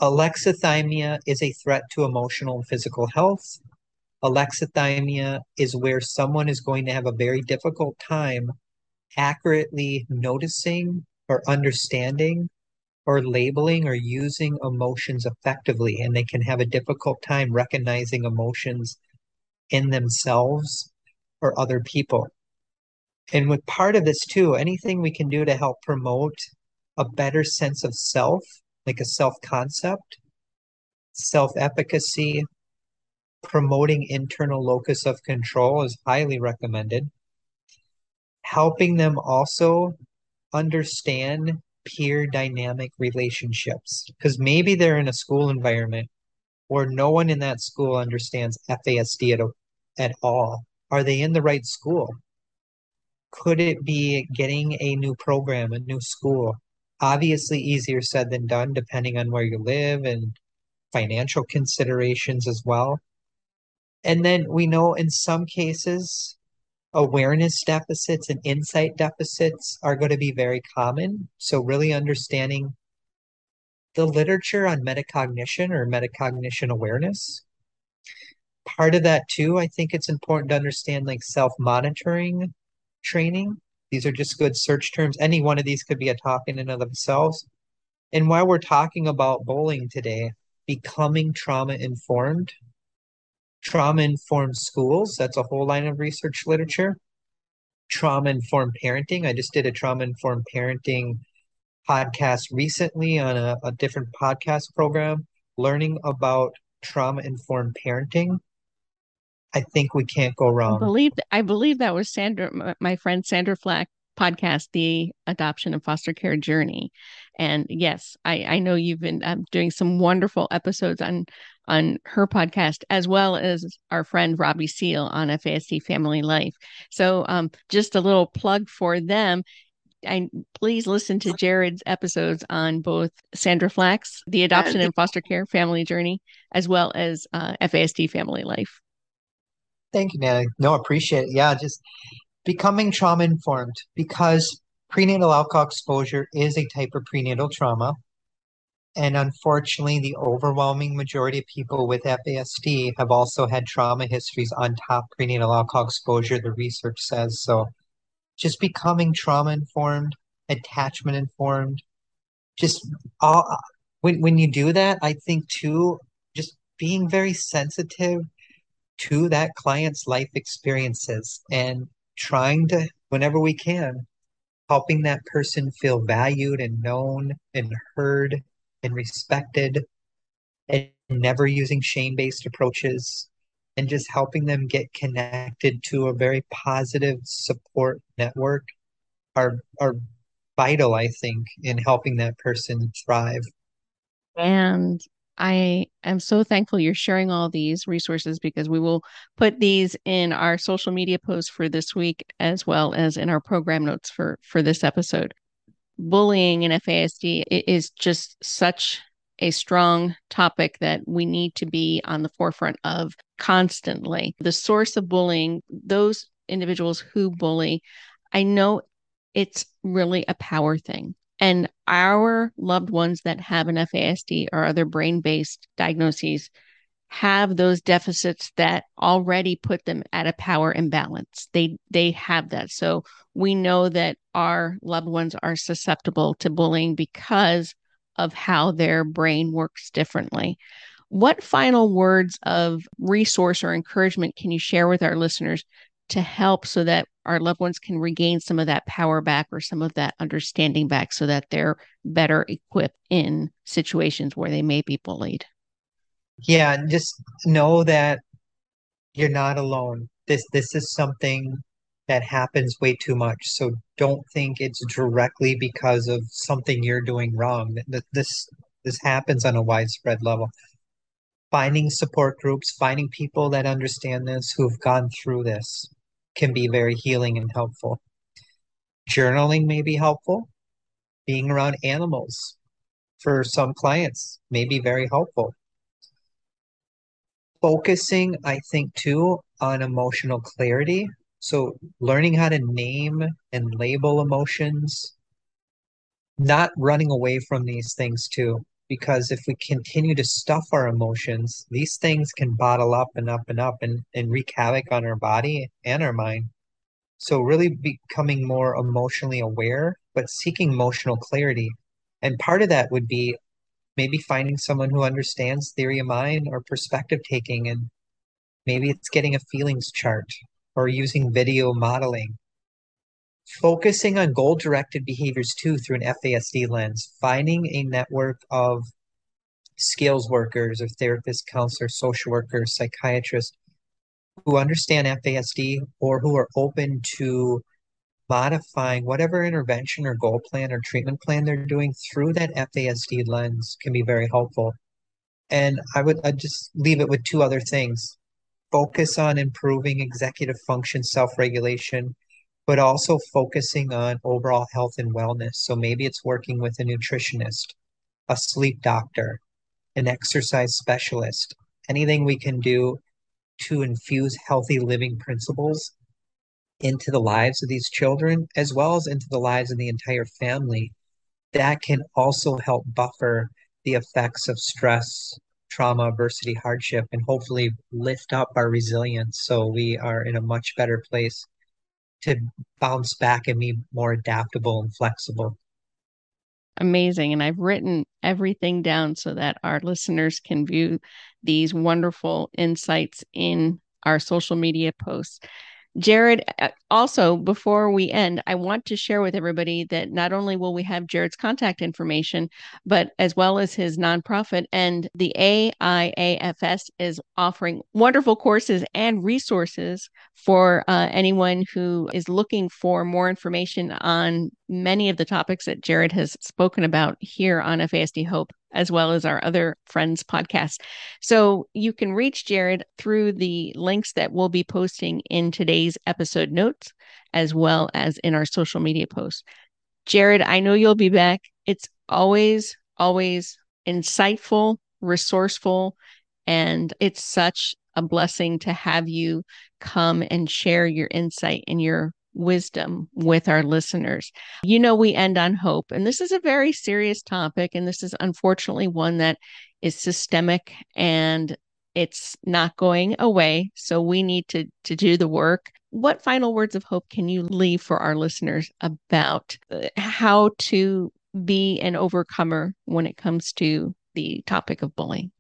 Alexithymia 0.04 1.20
is 1.26 1.42
a 1.42 1.54
threat 1.54 1.84
to 1.92 2.04
emotional 2.04 2.58
and 2.58 2.68
physical 2.68 3.08
health. 3.08 3.60
Alexithymia 4.22 5.40
is 5.58 5.78
where 5.78 6.02
someone 6.02 6.50
is 6.50 6.60
going 6.60 6.86
to 6.86 6.92
have 6.92 7.08
a 7.08 7.14
very 7.14 7.42
difficult 7.42 7.98
time 8.00 8.52
accurately 9.16 10.06
noticing 10.10 11.06
or 11.30 11.42
understanding 11.48 12.50
or 13.06 13.24
labeling 13.24 13.88
or 13.88 13.94
using 13.94 14.58
emotions 14.62 15.26
effectively. 15.26 16.02
And 16.02 16.14
they 16.14 16.26
can 16.26 16.42
have 16.42 16.60
a 16.60 16.66
difficult 16.66 17.22
time 17.22 17.54
recognizing 17.54 18.26
emotions 18.26 18.98
in 19.70 19.90
themselves 19.90 20.92
or 21.42 21.58
other 21.58 21.80
people 21.80 22.28
and 23.32 23.50
with 23.50 23.66
part 23.66 23.96
of 23.96 24.06
this 24.06 24.20
too, 24.30 24.56
anything 24.56 25.02
we 25.02 25.12
can 25.12 25.30
do 25.30 25.46
to 25.46 25.56
help 25.56 25.82
promote 25.82 26.36
a 26.98 27.06
better 27.06 27.44
sense 27.44 27.84
of 27.84 27.94
self, 27.94 28.44
like 28.86 29.00
a 29.00 29.06
self 29.06 29.36
concept, 29.42 30.18
self 31.14 31.52
efficacy, 31.58 32.44
promoting 33.42 34.06
internal 34.10 34.64
locus 34.64 35.06
of 35.06 35.24
control 35.24 35.84
is 35.84 35.98
highly 36.06 36.40
recommended. 36.40 37.10
Helping 38.44 38.98
them 38.98 39.18
also 39.18 39.94
understand 40.54 41.60
peer 41.86 42.28
dynamic 42.28 42.92
relationships 43.00 44.06
because 44.18 44.40
maybe 44.40 44.76
they're 44.76 45.00
in 45.00 45.08
a 45.08 45.14
school 45.14 45.50
environment 45.50 46.10
where 46.68 46.86
no 46.86 47.12
one 47.12 47.30
in 47.30 47.40
that 47.40 47.60
school 47.62 47.96
understands 47.98 48.58
FASD 48.70 49.34
at, 49.34 49.42
at 49.98 50.16
all. 50.22 50.64
Are 50.92 51.04
they 51.04 51.22
in 51.22 51.34
the 51.34 51.42
right 51.42 51.66
school? 51.66 52.10
could 53.34 53.60
it 53.60 53.84
be 53.84 54.28
getting 54.34 54.78
a 54.80 54.96
new 54.96 55.16
program, 55.16 55.74
a 55.74 55.80
new 55.80 56.00
school? 56.00 56.56
Obviously, 57.04 57.60
easier 57.60 58.02
said 58.02 58.30
than 58.30 58.48
done, 58.48 58.72
depending 58.72 59.18
on 59.18 59.30
where 59.30 59.44
you 59.44 59.60
live 59.60 60.06
and 60.06 60.40
financial 60.94 61.44
considerations 61.44 62.48
as 62.48 62.64
well. 62.64 62.98
And 64.06 64.24
then 64.24 64.46
we 64.48 64.68
know 64.68 64.94
in 64.94 65.10
some 65.10 65.46
cases, 65.46 66.38
awareness 66.94 67.62
deficits 67.62 68.30
and 68.30 68.40
insight 68.46 68.96
deficits 68.96 69.78
are 69.84 69.98
going 69.98 70.12
to 70.12 70.18
be 70.18 70.32
very 70.32 70.62
common. 70.74 71.28
So, 71.38 71.62
really 71.62 71.92
understanding 71.92 72.74
the 73.96 74.06
literature 74.06 74.66
on 74.66 74.86
metacognition 74.86 75.72
or 75.72 75.86
metacognition 75.86 76.70
awareness. 76.70 77.44
Part 78.66 78.96
of 78.96 79.04
that, 79.04 79.24
too, 79.30 79.60
I 79.60 79.68
think 79.68 79.94
it's 79.94 80.08
important 80.08 80.52
to 80.52 80.56
understand 80.56 81.06
like 81.06 81.22
self 81.22 81.52
monitoring 81.60 82.54
training. 83.04 83.58
These 83.94 84.08
are 84.08 84.12
just 84.12 84.40
good 84.40 84.58
search 84.58 84.92
terms. 84.92 85.16
Any 85.20 85.40
one 85.40 85.60
of 85.60 85.66
these 85.66 85.84
could 85.84 86.00
be 86.00 86.10
a 86.10 86.16
talk 86.16 86.42
in 86.48 86.58
and 86.58 86.72
of 86.72 86.80
themselves. 86.80 87.46
And 88.12 88.28
while 88.28 88.48
we're 88.48 88.58
talking 88.58 89.08
about 89.08 89.46
bullying 89.46 89.88
today, 89.88 90.32
becoming 90.66 91.32
trauma 91.32 91.76
informed, 91.76 92.54
trauma 93.62 94.02
informed 94.02 94.58
schools, 94.58 95.16
that's 95.20 95.38
a 95.38 95.44
whole 95.44 95.68
line 95.68 95.86
of 95.86 96.00
research 96.00 96.42
literature. 96.48 96.98
Trauma 97.88 98.32
informed 98.32 98.76
parenting. 98.84 99.28
I 99.28 99.34
just 99.34 99.54
did 99.54 99.68
a 99.68 99.72
trauma 99.72 100.06
informed 100.06 100.48
parenting 100.52 101.20
podcast 101.88 102.46
recently 102.52 103.20
on 103.20 103.38
a, 103.38 103.58
a 103.64 103.72
different 103.74 104.08
podcast 104.20 104.74
program, 104.74 105.28
learning 105.56 106.00
about 106.04 106.56
trauma 106.82 107.22
informed 107.22 107.76
parenting 107.86 108.40
I 109.54 109.62
think 109.62 109.94
we 109.94 110.06
can't 110.06 110.36
go 110.36 110.50
wrong. 110.50 110.78
I 110.78 110.80
believe 110.80 111.12
I 111.32 111.42
believe 111.42 111.80
that 111.80 111.94
was 111.94 112.10
Sandra, 112.10 112.76
my 112.80 112.96
friend 112.96 113.26
Sandra 113.26 113.56
Flack 113.56 113.90
podcast, 114.18 114.70
the 114.74 115.12
adoption 115.28 115.74
and 115.74 115.84
foster 115.84 116.14
care 116.14 116.38
journey. 116.38 116.92
And 117.38 117.66
yes, 117.70 118.16
I, 118.24 118.44
I 118.44 118.60
know 118.60 118.76
you've 118.76 119.00
been 119.00 119.24
um, 119.24 119.46
doing 119.52 119.72
some 119.72 120.00
wonderful 120.00 120.48
episodes 120.52 121.02
on 121.02 121.26
on 121.68 121.98
her 122.06 122.28
podcast, 122.28 122.84
as 122.90 123.08
well 123.08 123.38
as 123.38 123.66
our 123.90 124.04
friend 124.04 124.38
Robbie 124.38 124.68
Seal 124.68 125.04
on 125.06 125.30
FASD 125.30 125.82
Family 125.82 126.22
Life. 126.22 126.54
So, 126.92 127.26
um, 127.28 127.52
just 127.70 127.96
a 127.96 128.02
little 128.02 128.28
plug 128.28 128.70
for 128.70 129.00
them. 129.00 129.44
And 130.04 130.30
please 130.60 130.86
listen 130.86 131.20
to 131.20 131.34
Jared's 131.34 131.82
episodes 131.86 132.44
on 132.50 132.82
both 132.82 133.12
Sandra 133.34 133.70
Flack's 133.70 134.22
The 134.28 134.44
Adoption 134.44 134.82
and 134.82 134.94
Foster 134.94 135.22
Care 135.22 135.46
Family 135.46 135.86
Journey, 135.86 136.20
as 136.52 136.68
well 136.68 136.92
as 136.94 137.26
uh, 137.32 137.54
FASD 137.62 138.10
Family 138.10 138.44
Life. 138.44 138.82
Thank 139.94 140.14
you, 140.14 140.20
Natalie. 140.20 140.48
No, 140.60 140.74
appreciate 140.74 141.26
it. 141.26 141.32
Yeah, 141.32 141.54
just 141.56 141.80
becoming 142.46 142.92
trauma 142.92 143.24
informed 143.24 143.76
because 143.96 144.62
prenatal 144.90 145.32
alcohol 145.32 145.66
exposure 145.66 146.28
is 146.34 146.58
a 146.58 146.68
type 146.76 146.90
of 146.96 147.06
prenatal 147.06 147.50
trauma. 147.50 147.94
And 148.96 149.18
unfortunately, 149.18 150.00
the 150.00 150.16
overwhelming 150.18 150.96
majority 150.96 151.40
of 151.40 151.46
people 151.54 151.88
with 151.88 152.04
FASD 152.04 152.94
have 152.98 153.10
also 153.10 153.48
had 153.48 153.66
trauma 153.66 154.06
histories 154.08 154.52
on 154.56 154.76
top 154.88 155.06
prenatal 155.18 155.54
alcohol 155.54 155.86
exposure, 155.86 156.40
the 156.40 156.52
research 156.52 157.00
says. 157.00 157.42
So 157.42 157.68
just 158.38 158.60
becoming 158.60 159.14
trauma 159.14 159.52
informed, 159.52 160.14
attachment 160.50 161.18
informed, 161.18 161.82
just 162.60 162.88
all 163.22 163.58
when 164.02 164.22
when 164.22 164.38
you 164.38 164.52
do 164.52 164.74
that, 164.74 165.00
I 165.02 165.14
think 165.14 165.50
too, 165.50 166.00
just 166.36 166.56
being 166.78 167.10
very 167.10 167.34
sensitive 167.34 168.22
to 169.08 169.30
that 169.30 169.56
client's 169.56 170.08
life 170.08 170.30
experiences 170.34 171.42
and 171.52 171.88
trying 172.18 172.68
to, 172.68 172.88
whenever 173.10 173.40
we 173.40 173.54
can, 173.54 174.06
helping 174.70 175.02
that 175.02 175.26
person 175.26 175.72
feel 175.72 176.02
valued 176.02 176.62
and 176.62 176.82
known 176.82 177.34
and 177.54 177.74
heard 177.96 178.42
and 178.82 178.94
respected 178.94 179.86
and 180.70 180.90
never 181.10 181.46
using 181.46 181.82
shame 181.82 182.16
based 182.16 182.46
approaches 182.46 183.30
and 183.76 183.90
just 183.90 184.12
helping 184.12 184.46
them 184.46 184.68
get 184.68 184.94
connected 184.94 185.82
to 185.84 186.08
a 186.08 186.14
very 186.14 186.44
positive 186.52 187.20
support 187.24 188.02
network 188.18 188.64
are 189.36 189.58
are 189.82 189.96
vital 190.56 190.94
i 190.94 191.08
think 191.08 191.48
in 191.64 191.78
helping 191.80 192.18
that 192.18 192.38
person 192.38 192.92
thrive. 193.06 193.42
And 194.38 195.02
I 195.38 195.88
am 196.04 196.20
so 196.20 196.44
thankful 196.44 196.80
you're 196.80 196.94
sharing 196.94 197.32
all 197.32 197.50
these 197.50 197.88
resources 197.88 198.40
because 198.40 198.70
we 198.70 198.80
will 198.80 199.04
put 199.38 199.60
these 199.60 199.96
in 200.06 200.32
our 200.32 200.58
social 200.58 200.92
media 200.92 201.18
posts 201.20 201.50
for 201.50 201.70
this 201.70 201.96
week 201.96 202.26
as 202.40 202.68
well 202.68 202.94
as 202.94 203.18
in 203.18 203.30
our 203.30 203.42
program 203.42 203.86
notes 203.86 204.10
for 204.10 204.38
for 204.44 204.62
this 204.62 204.84
episode. 204.84 205.34
Bullying 205.98 206.64
in 206.64 206.72
FASD 206.72 207.44
is 207.50 207.90
just 207.92 208.44
such 208.44 209.02
a 209.40 209.52
strong 209.52 210.16
topic 210.30 210.78
that 210.80 211.02
we 211.08 211.26
need 211.26 211.56
to 211.56 211.66
be 211.66 212.02
on 212.06 212.24
the 212.24 212.30
forefront 212.30 212.78
of 212.84 213.14
constantly. 213.38 214.36
The 214.40 214.52
source 214.52 214.96
of 214.98 215.10
bullying, 215.10 215.62
those 215.70 216.28
individuals 216.48 217.00
who 217.00 217.32
bully, 217.32 217.82
I 218.32 218.44
know 218.44 218.82
it's 219.34 219.66
really 219.84 220.26
a 220.28 220.36
power 220.36 220.78
thing. 220.78 221.16
And 221.40 221.70
our 221.88 222.54
loved 222.58 222.90
ones 222.90 223.22
that 223.26 223.42
have 223.42 223.68
an 223.68 223.76
FASD 223.76 224.48
or 224.54 224.64
other 224.64 224.86
brain 224.86 225.22
based 225.22 225.68
diagnoses 225.78 226.50
have 227.08 227.56
those 227.56 227.82
deficits 227.82 228.52
that 228.58 228.86
already 229.00 229.56
put 229.56 229.86
them 229.86 230.04
at 230.12 230.26
a 230.26 230.34
power 230.34 230.74
imbalance. 230.74 231.48
They 231.54 231.78
they 231.92 232.12
have 232.12 232.50
that. 232.50 232.72
So 232.72 233.04
we 233.36 233.54
know 233.54 233.88
that 233.90 234.18
our 234.34 234.78
loved 234.82 235.08
ones 235.08 235.36
are 235.44 235.56
susceptible 235.56 236.34
to 236.40 236.50
bullying 236.50 236.96
because 236.96 237.76
of 238.16 238.34
how 238.34 238.72
their 238.72 239.04
brain 239.04 239.52
works 239.52 239.92
differently. 239.92 240.58
What 241.10 241.44
final 241.44 241.94
words 241.94 242.40
of 242.42 242.82
resource 242.98 243.64
or 243.64 243.76
encouragement 243.76 244.36
can 244.36 244.50
you 244.50 244.60
share 244.60 244.88
with 244.88 245.04
our 245.04 245.16
listeners 245.16 245.64
to 246.10 246.22
help 246.22 246.66
so 246.66 246.84
that 246.84 247.08
our 247.26 247.40
loved 247.40 247.60
ones 247.60 247.80
can 247.80 247.98
regain 247.98 248.40
some 248.40 248.60
of 248.60 248.68
that 248.68 248.86
power 248.86 249.22
back 249.22 249.48
or 249.52 249.60
some 249.60 249.82
of 249.82 249.94
that 249.94 250.14
understanding 250.20 250.88
back 250.88 251.14
so 251.14 251.26
that 251.26 251.46
they're 251.50 251.78
better 252.04 252.46
equipped 252.48 252.98
in 253.10 253.50
situations 253.64 254.36
where 254.36 254.50
they 254.50 254.62
may 254.62 254.82
be 254.82 255.00
bullied. 255.04 255.46
Yeah, 256.40 256.78
just 256.88 257.14
know 257.46 257.84
that 257.84 258.20
you're 259.14 259.30
not 259.30 259.58
alone. 259.58 260.10
This 260.28 260.44
this 260.52 260.76
is 260.76 260.94
something 260.94 261.58
that 262.08 262.24
happens 262.24 262.76
way 262.82 262.96
too 263.02 263.16
much. 263.16 263.40
So 263.44 263.72
don't 263.98 264.22
think 264.34 264.60
it's 264.60 264.84
directly 264.94 265.56
because 265.60 266.08
of 266.08 266.22
something 266.30 266.84
you're 266.84 267.02
doing 267.02 267.36
wrong. 267.36 267.78
This 268.12 268.48
this 268.84 268.98
happens 269.02 269.46
on 269.46 269.56
a 269.56 269.62
widespread 269.62 270.20
level. 270.22 270.50
Finding 271.54 271.92
support 271.92 272.40
groups, 272.40 272.72
finding 272.72 273.10
people 273.10 273.52
that 273.52 273.68
understand 273.68 274.28
this, 274.28 274.56
who've 274.58 274.80
gone 274.80 275.08
through 275.12 275.44
this, 275.44 275.88
can 276.34 276.52
be 276.52 276.68
very 276.68 276.96
healing 276.96 277.38
and 277.38 277.52
helpful. 277.54 278.02
Journaling 279.08 279.68
may 279.68 279.84
be 279.84 279.94
helpful. 279.94 280.50
Being 281.28 281.52
around 281.52 281.78
animals 281.84 282.58
for 283.20 283.44
some 283.44 283.76
clients 283.76 284.40
may 284.50 284.66
be 284.66 284.80
very 284.80 285.08
helpful. 285.12 285.54
Focusing, 287.62 288.36
I 288.44 288.60
think, 288.72 288.96
too, 288.96 289.38
on 289.62 289.84
emotional 289.84 290.42
clarity. 290.42 291.08
So, 291.38 291.78
learning 292.00 292.34
how 292.34 292.50
to 292.50 292.58
name 292.60 293.28
and 293.52 293.76
label 293.76 294.22
emotions, 294.22 295.16
not 296.40 296.72
running 296.76 297.12
away 297.12 297.38
from 297.48 297.66
these 297.66 297.94
things, 297.96 298.28
too 298.28 298.66
because 298.90 299.32
if 299.32 299.42
we 299.48 299.56
continue 299.56 300.16
to 300.16 300.24
stuff 300.24 300.66
our 300.72 300.88
emotions, 300.88 301.66
these 301.70 301.98
things 301.98 302.32
can 302.32 302.56
bottle 302.56 302.94
up 302.94 303.10
and 303.16 303.30
up 303.30 303.42
and 303.48 303.60
up 303.60 303.78
and, 303.82 304.02
and 304.14 304.32
wreak 304.32 304.52
havoc 304.56 304.86
on 304.92 305.06
our 305.06 305.16
body 305.16 305.70
and 305.86 306.04
our 306.04 306.14
mind. 306.14 306.50
So, 307.18 307.40
really 307.40 307.70
becoming 307.70 308.46
more 308.46 308.76
emotionally 308.76 309.40
aware, 309.40 309.96
but 310.14 310.30
seeking 310.30 310.74
emotional 310.74 311.18
clarity. 311.18 311.70
And 312.22 312.38
part 312.40 312.62
of 312.62 312.70
that 312.70 312.92
would 312.92 313.08
be 313.08 313.38
maybe 313.96 314.18
finding 314.18 314.58
someone 314.58 314.90
who 314.90 315.04
understands 315.04 315.72
theory 315.72 316.00
of 316.00 316.08
mind 316.08 316.48
or 316.50 316.62
perspective 316.62 317.20
taking. 317.30 317.68
And 317.70 317.90
maybe 318.66 318.90
it's 318.90 319.10
getting 319.10 319.36
a 319.36 319.40
feelings 319.40 319.92
chart 319.92 320.26
or 320.76 320.88
using 320.88 321.32
video 321.32 321.74
modeling 321.74 322.38
focusing 323.46 324.18
on 324.18 324.34
goal 324.34 324.56
directed 324.56 325.06
behaviors 325.06 325.54
too 325.60 325.78
through 325.78 325.98
an 325.98 326.14
FASD 326.24 326.70
lens, 326.70 327.12
finding 327.20 327.66
a 327.68 327.84
network 327.84 328.42
of 328.52 328.84
skills 329.78 330.30
workers 330.30 330.82
or 330.82 330.88
therapists, 330.88 331.46
counselors, 331.46 331.98
social 331.98 332.32
workers, 332.32 332.76
psychiatrists 332.76 333.56
who 334.46 334.58
understand 334.58 335.08
FASD 335.08 335.80
or 336.00 336.20
who 336.20 336.36
are 336.36 336.50
open 336.56 337.02
to 337.18 337.62
modifying 338.30 339.06
whatever 339.06 339.44
intervention 339.44 340.06
or 340.06 340.16
goal 340.16 340.42
plan 340.50 340.72
or 340.72 340.82
treatment 340.84 341.22
plan 341.22 341.44
they're 341.44 341.66
doing 341.66 341.94
through 342.12 342.34
that 342.34 342.54
FASD 342.56 343.24
lens 343.28 343.78
can 343.82 343.94
be 343.94 344.02
very 344.02 344.28
helpful. 344.32 344.74
And 345.50 345.80
I 345.96 346.02
would 346.02 346.20
I'd 346.24 346.40
just 346.40 346.72
leave 346.76 347.00
it 347.00 347.10
with 347.10 347.24
two 347.24 347.44
other 347.44 347.60
things. 347.60 348.18
Focus 348.72 349.20
on 349.20 349.38
improving 349.38 350.00
executive 350.00 350.56
function, 350.66 351.04
self 351.04 351.38
regulation, 351.38 352.16
but 352.66 352.80
also 352.80 353.20
focusing 353.32 353.94
on 353.94 354.20
overall 354.24 354.68
health 354.74 354.94
and 354.98 355.14
wellness. 355.14 355.56
So 355.56 355.76
maybe 355.76 356.06
it's 356.06 356.24
working 356.24 356.60
with 356.60 356.80
a 356.80 356.84
nutritionist, 356.84 357.68
a 358.30 358.38
sleep 358.38 358.82
doctor, 358.82 359.40
an 359.96 360.08
exercise 360.08 360.76
specialist, 360.76 361.56
anything 361.90 362.24
we 362.24 362.38
can 362.38 362.60
do 362.60 362.98
to 363.64 363.82
infuse 363.82 364.38
healthy 364.48 364.80
living 364.80 365.18
principles 365.20 365.92
into 366.80 367.12
the 367.12 367.20
lives 367.20 367.62
of 367.62 367.70
these 367.70 367.90
children, 367.90 368.48
as 368.56 368.74
well 368.74 368.96
as 368.96 369.08
into 369.08 369.28
the 369.30 369.40
lives 369.40 369.72
of 369.72 369.78
the 369.78 369.90
entire 369.90 370.26
family, 370.26 370.92
that 371.54 371.82
can 371.82 372.02
also 372.16 372.58
help 372.58 372.84
buffer 372.94 373.50
the 373.86 373.94
effects 373.94 374.48
of 374.48 374.58
stress, 374.58 375.34
trauma, 375.70 376.08
adversity, 376.08 376.54
hardship, 376.56 377.06
and 377.12 377.22
hopefully 377.28 377.70
lift 377.92 378.34
up 378.34 378.50
our 378.56 378.70
resilience 378.70 379.42
so 379.44 379.68
we 379.68 379.98
are 379.98 380.24
in 380.24 380.36
a 380.36 380.42
much 380.42 380.74
better 380.76 381.04
place 381.10 381.46
to 382.24 382.36
bounce 382.80 383.16
back 383.16 383.48
and 383.48 383.60
be 383.60 383.78
more 383.94 384.14
adaptable 384.14 384.82
and 384.82 384.96
flexible. 384.96 385.58
Amazing. 386.78 387.34
And 387.34 387.44
I've 387.44 387.60
written 387.60 388.06
everything 388.24 388.82
down 388.82 389.16
so 389.16 389.34
that 389.36 389.58
our 389.64 389.80
listeners 389.82 390.40
can 390.40 390.66
view 390.66 391.00
these 391.44 391.74
wonderful 391.74 392.50
insights 392.58 393.24
in 393.34 393.80
our 394.04 394.20
social 394.20 394.56
media 394.56 394.92
posts. 394.92 395.40
Jared, 395.98 396.44
uh, 396.60 396.70
also 396.90 397.38
before 397.38 397.92
we 397.92 398.10
end, 398.10 398.42
I 398.48 398.56
want 398.56 398.86
to 398.86 398.96
share 398.96 399.22
with 399.22 399.36
everybody 399.36 399.84
that 399.86 400.12
not 400.12 400.34
only 400.34 400.56
will 400.56 400.74
we 400.74 400.84
have 400.84 401.06
Jared's 401.06 401.36
contact 401.36 401.82
information, 401.82 402.50
but 402.86 403.12
as 403.20 403.36
well 403.36 403.60
as 403.60 403.74
his 403.74 403.98
nonprofit 403.98 404.66
and 404.72 405.08
the 405.14 405.34
AIAFS 405.38 406.90
is 406.98 407.22
offering 407.38 407.82
wonderful 407.94 408.36
courses 408.36 408.84
and 408.96 409.24
resources 409.24 410.10
for 410.36 410.84
uh, 410.88 411.10
anyone 411.12 411.64
who 411.74 412.10
is 412.14 412.28
looking 412.28 412.70
for 412.70 413.06
more 413.06 413.30
information 413.30 413.92
on 413.92 414.50
many 414.68 415.10
of 415.10 415.18
the 415.18 415.26
topics 415.26 415.66
that 415.66 415.82
Jared 415.82 416.12
has 416.12 416.36
spoken 416.40 416.84
about 416.84 417.18
here 417.20 417.62
on 417.62 417.80
FASD 417.80 418.28
Hope 418.28 418.52
as 418.74 418.92
well 418.92 419.12
as 419.12 419.26
our 419.26 419.44
other 419.44 419.78
friends 419.86 420.24
podcast. 420.24 420.82
So 421.22 421.68
you 421.74 421.94
can 421.94 422.14
reach 422.14 422.46
Jared 422.46 422.84
through 422.98 423.34
the 423.34 423.74
links 423.76 424.14
that 424.14 424.32
we'll 424.32 424.50
be 424.50 424.64
posting 424.64 425.22
in 425.30 425.52
today's 425.52 425.98
episode 426.06 426.52
notes, 426.52 426.92
as 427.34 427.54
well 427.54 427.90
as 427.94 428.18
in 428.18 428.36
our 428.36 428.46
social 428.46 428.82
media 428.82 429.08
posts. 429.08 429.44
Jared, 430.06 430.42
I 430.42 430.60
know 430.60 430.74
you'll 430.74 430.96
be 430.96 431.10
back. 431.10 431.42
It's 431.66 431.88
always, 432.10 432.76
always 432.98 433.58
insightful, 433.88 434.78
resourceful, 435.02 435.96
and 436.46 436.94
it's 437.00 437.24
such 437.24 437.76
a 437.96 438.02
blessing 438.02 438.60
to 438.60 438.74
have 438.74 439.08
you 439.08 439.44
come 439.80 440.24
and 440.30 440.50
share 440.50 440.86
your 440.86 441.08
insight 441.12 441.64
and 441.68 441.82
your 441.82 442.12
wisdom 442.34 443.10
with 443.14 443.48
our 443.48 443.64
listeners. 443.64 444.32
You 444.64 444.80
know, 444.80 444.96
we 444.96 445.14
end 445.14 445.38
on 445.38 445.56
hope, 445.56 445.92
and 445.92 446.06
this 446.06 446.22
is 446.22 446.32
a 446.32 446.40
very 446.40 446.72
serious 446.72 447.22
topic, 447.22 447.72
and 447.74 447.88
this 447.88 448.04
is 448.04 448.16
unfortunately 448.20 448.88
one 448.88 449.18
that 449.18 449.38
is 449.82 449.96
systemic 450.00 450.74
and 450.96 451.58
it's 451.96 452.36
not 452.46 452.76
going 452.78 453.16
away. 453.20 453.72
So 453.76 454.02
we 454.02 454.24
need 454.24 454.48
to 454.50 454.66
to 454.86 454.96
do 454.96 455.18
the 455.18 455.28
work. 455.28 455.72
What 455.92 456.24
final 456.24 456.54
words 456.54 456.76
of 456.76 456.84
hope 456.84 457.08
can 457.10 457.30
you 457.30 457.44
leave 457.44 457.82
for 457.82 457.98
our 457.98 458.16
listeners 458.16 458.72
about 458.82 459.58
uh, 459.70 459.90
how 459.96 460.52
to 460.60 461.12
be 461.46 461.80
an 461.82 461.96
overcomer 461.96 462.74
when 462.86 463.06
it 463.06 463.18
comes 463.18 463.52
to 463.54 463.94
the 464.16 464.42
topic 464.46 464.82
of 464.82 464.96
bullying? 464.96 465.32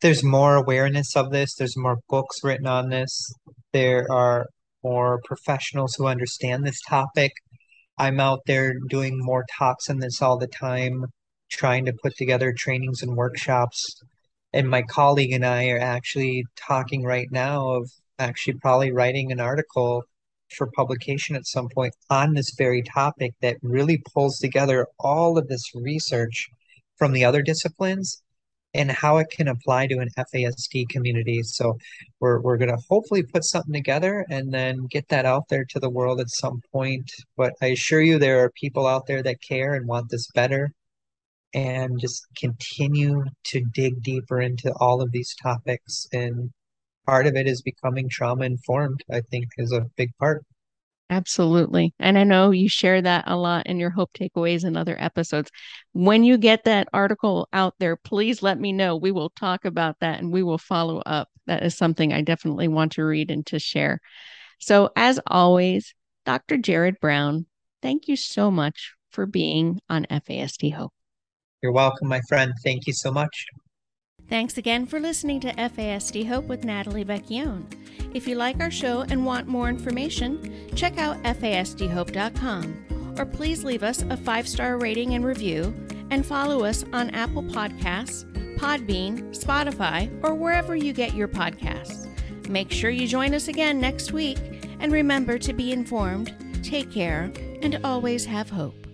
There's 0.00 0.24
more 0.24 0.56
awareness 0.56 1.16
of 1.16 1.30
this. 1.30 1.54
There's 1.54 1.76
more 1.76 1.98
books 2.08 2.42
written 2.42 2.66
on 2.66 2.90
this. 2.90 3.32
There 3.72 4.06
are 4.10 4.46
more 4.84 5.20
professionals 5.24 5.94
who 5.94 6.06
understand 6.06 6.64
this 6.64 6.80
topic. 6.88 7.32
I'm 7.98 8.20
out 8.20 8.40
there 8.46 8.74
doing 8.88 9.18
more 9.18 9.44
talks 9.58 9.88
on 9.88 9.98
this 9.98 10.20
all 10.20 10.38
the 10.38 10.46
time, 10.46 11.06
trying 11.50 11.86
to 11.86 11.94
put 12.02 12.16
together 12.16 12.52
trainings 12.56 13.02
and 13.02 13.16
workshops. 13.16 13.96
And 14.52 14.68
my 14.68 14.82
colleague 14.82 15.32
and 15.32 15.44
I 15.44 15.68
are 15.70 15.78
actually 15.78 16.44
talking 16.56 17.02
right 17.02 17.28
now 17.30 17.70
of 17.70 17.90
actually 18.18 18.54
probably 18.60 18.92
writing 18.92 19.32
an 19.32 19.40
article 19.40 20.04
for 20.56 20.70
publication 20.76 21.34
at 21.34 21.46
some 21.46 21.68
point 21.74 21.94
on 22.10 22.34
this 22.34 22.52
very 22.56 22.82
topic 22.82 23.32
that 23.40 23.56
really 23.62 24.02
pulls 24.12 24.38
together 24.38 24.86
all 25.00 25.38
of 25.38 25.48
this 25.48 25.70
research 25.74 26.48
from 26.96 27.12
the 27.12 27.24
other 27.24 27.42
disciplines 27.42 28.22
and 28.74 28.90
how 28.90 29.18
it 29.18 29.30
can 29.30 29.48
apply 29.48 29.86
to 29.86 29.98
an 29.98 30.08
FASD 30.18 30.88
community. 30.88 31.42
So 31.42 31.78
we're 32.20 32.40
we're 32.40 32.56
gonna 32.56 32.76
hopefully 32.88 33.22
put 33.22 33.44
something 33.44 33.72
together 33.72 34.26
and 34.28 34.52
then 34.52 34.86
get 34.90 35.08
that 35.08 35.26
out 35.26 35.48
there 35.48 35.64
to 35.70 35.80
the 35.80 35.90
world 35.90 36.20
at 36.20 36.30
some 36.30 36.60
point. 36.72 37.10
But 37.36 37.54
I 37.62 37.66
assure 37.66 38.02
you 38.02 38.18
there 38.18 38.44
are 38.44 38.50
people 38.50 38.86
out 38.86 39.06
there 39.06 39.22
that 39.22 39.40
care 39.40 39.74
and 39.74 39.86
want 39.86 40.10
this 40.10 40.28
better 40.34 40.72
and 41.54 42.00
just 42.00 42.26
continue 42.36 43.24
to 43.44 43.60
dig 43.72 44.02
deeper 44.02 44.40
into 44.40 44.72
all 44.80 45.00
of 45.00 45.12
these 45.12 45.34
topics 45.42 46.06
and 46.12 46.50
part 47.06 47.26
of 47.26 47.36
it 47.36 47.46
is 47.46 47.62
becoming 47.62 48.08
trauma 48.08 48.44
informed, 48.44 49.02
I 49.10 49.20
think 49.20 49.46
is 49.58 49.72
a 49.72 49.86
big 49.96 50.10
part. 50.18 50.44
Absolutely. 51.10 51.94
And 51.98 52.16
I 52.16 52.24
know 52.24 52.50
you 52.50 52.68
share 52.68 53.02
that 53.02 53.24
a 53.26 53.36
lot 53.36 53.66
in 53.66 53.78
your 53.78 53.90
Hope 53.90 54.12
Takeaways 54.14 54.64
and 54.64 54.76
other 54.76 54.96
episodes. 54.98 55.50
When 55.92 56.24
you 56.24 56.38
get 56.38 56.64
that 56.64 56.88
article 56.92 57.48
out 57.52 57.74
there, 57.78 57.96
please 57.96 58.42
let 58.42 58.58
me 58.58 58.72
know. 58.72 58.96
We 58.96 59.12
will 59.12 59.30
talk 59.30 59.64
about 59.64 59.96
that 60.00 60.20
and 60.20 60.32
we 60.32 60.42
will 60.42 60.58
follow 60.58 61.00
up. 61.00 61.28
That 61.46 61.62
is 61.62 61.76
something 61.76 62.12
I 62.12 62.22
definitely 62.22 62.68
want 62.68 62.92
to 62.92 63.04
read 63.04 63.30
and 63.30 63.44
to 63.46 63.58
share. 63.58 64.00
So, 64.58 64.90
as 64.96 65.20
always, 65.26 65.94
Dr. 66.24 66.56
Jared 66.56 66.98
Brown, 67.00 67.46
thank 67.82 68.08
you 68.08 68.16
so 68.16 68.50
much 68.50 68.94
for 69.10 69.26
being 69.26 69.80
on 69.90 70.06
FASD 70.10 70.72
Hope. 70.72 70.92
You're 71.62 71.72
welcome, 71.72 72.08
my 72.08 72.22
friend. 72.28 72.52
Thank 72.64 72.86
you 72.86 72.94
so 72.94 73.12
much. 73.12 73.46
Thanks 74.34 74.58
again 74.58 74.84
for 74.84 74.98
listening 74.98 75.38
to 75.42 75.52
FASD 75.52 76.26
Hope 76.26 76.46
with 76.46 76.64
Natalie 76.64 77.04
Vecchione. 77.04 77.72
If 78.14 78.26
you 78.26 78.34
like 78.34 78.58
our 78.58 78.68
show 78.68 79.02
and 79.02 79.24
want 79.24 79.46
more 79.46 79.68
information, 79.68 80.68
check 80.74 80.98
out 80.98 81.22
fasdhope.com 81.22 83.14
or 83.16 83.26
please 83.26 83.62
leave 83.62 83.84
us 83.84 84.02
a 84.02 84.16
five 84.16 84.48
star 84.48 84.76
rating 84.76 85.14
and 85.14 85.24
review 85.24 85.72
and 86.10 86.26
follow 86.26 86.64
us 86.64 86.84
on 86.92 87.10
Apple 87.10 87.44
Podcasts, 87.44 88.24
Podbean, 88.58 89.20
Spotify, 89.38 90.10
or 90.24 90.34
wherever 90.34 90.74
you 90.74 90.92
get 90.92 91.14
your 91.14 91.28
podcasts. 91.28 92.08
Make 92.48 92.72
sure 92.72 92.90
you 92.90 93.06
join 93.06 93.34
us 93.34 93.46
again 93.46 93.80
next 93.80 94.10
week 94.10 94.40
and 94.80 94.90
remember 94.90 95.38
to 95.38 95.52
be 95.52 95.70
informed, 95.70 96.34
take 96.64 96.90
care, 96.90 97.30
and 97.62 97.78
always 97.84 98.26
have 98.26 98.50
hope. 98.50 98.84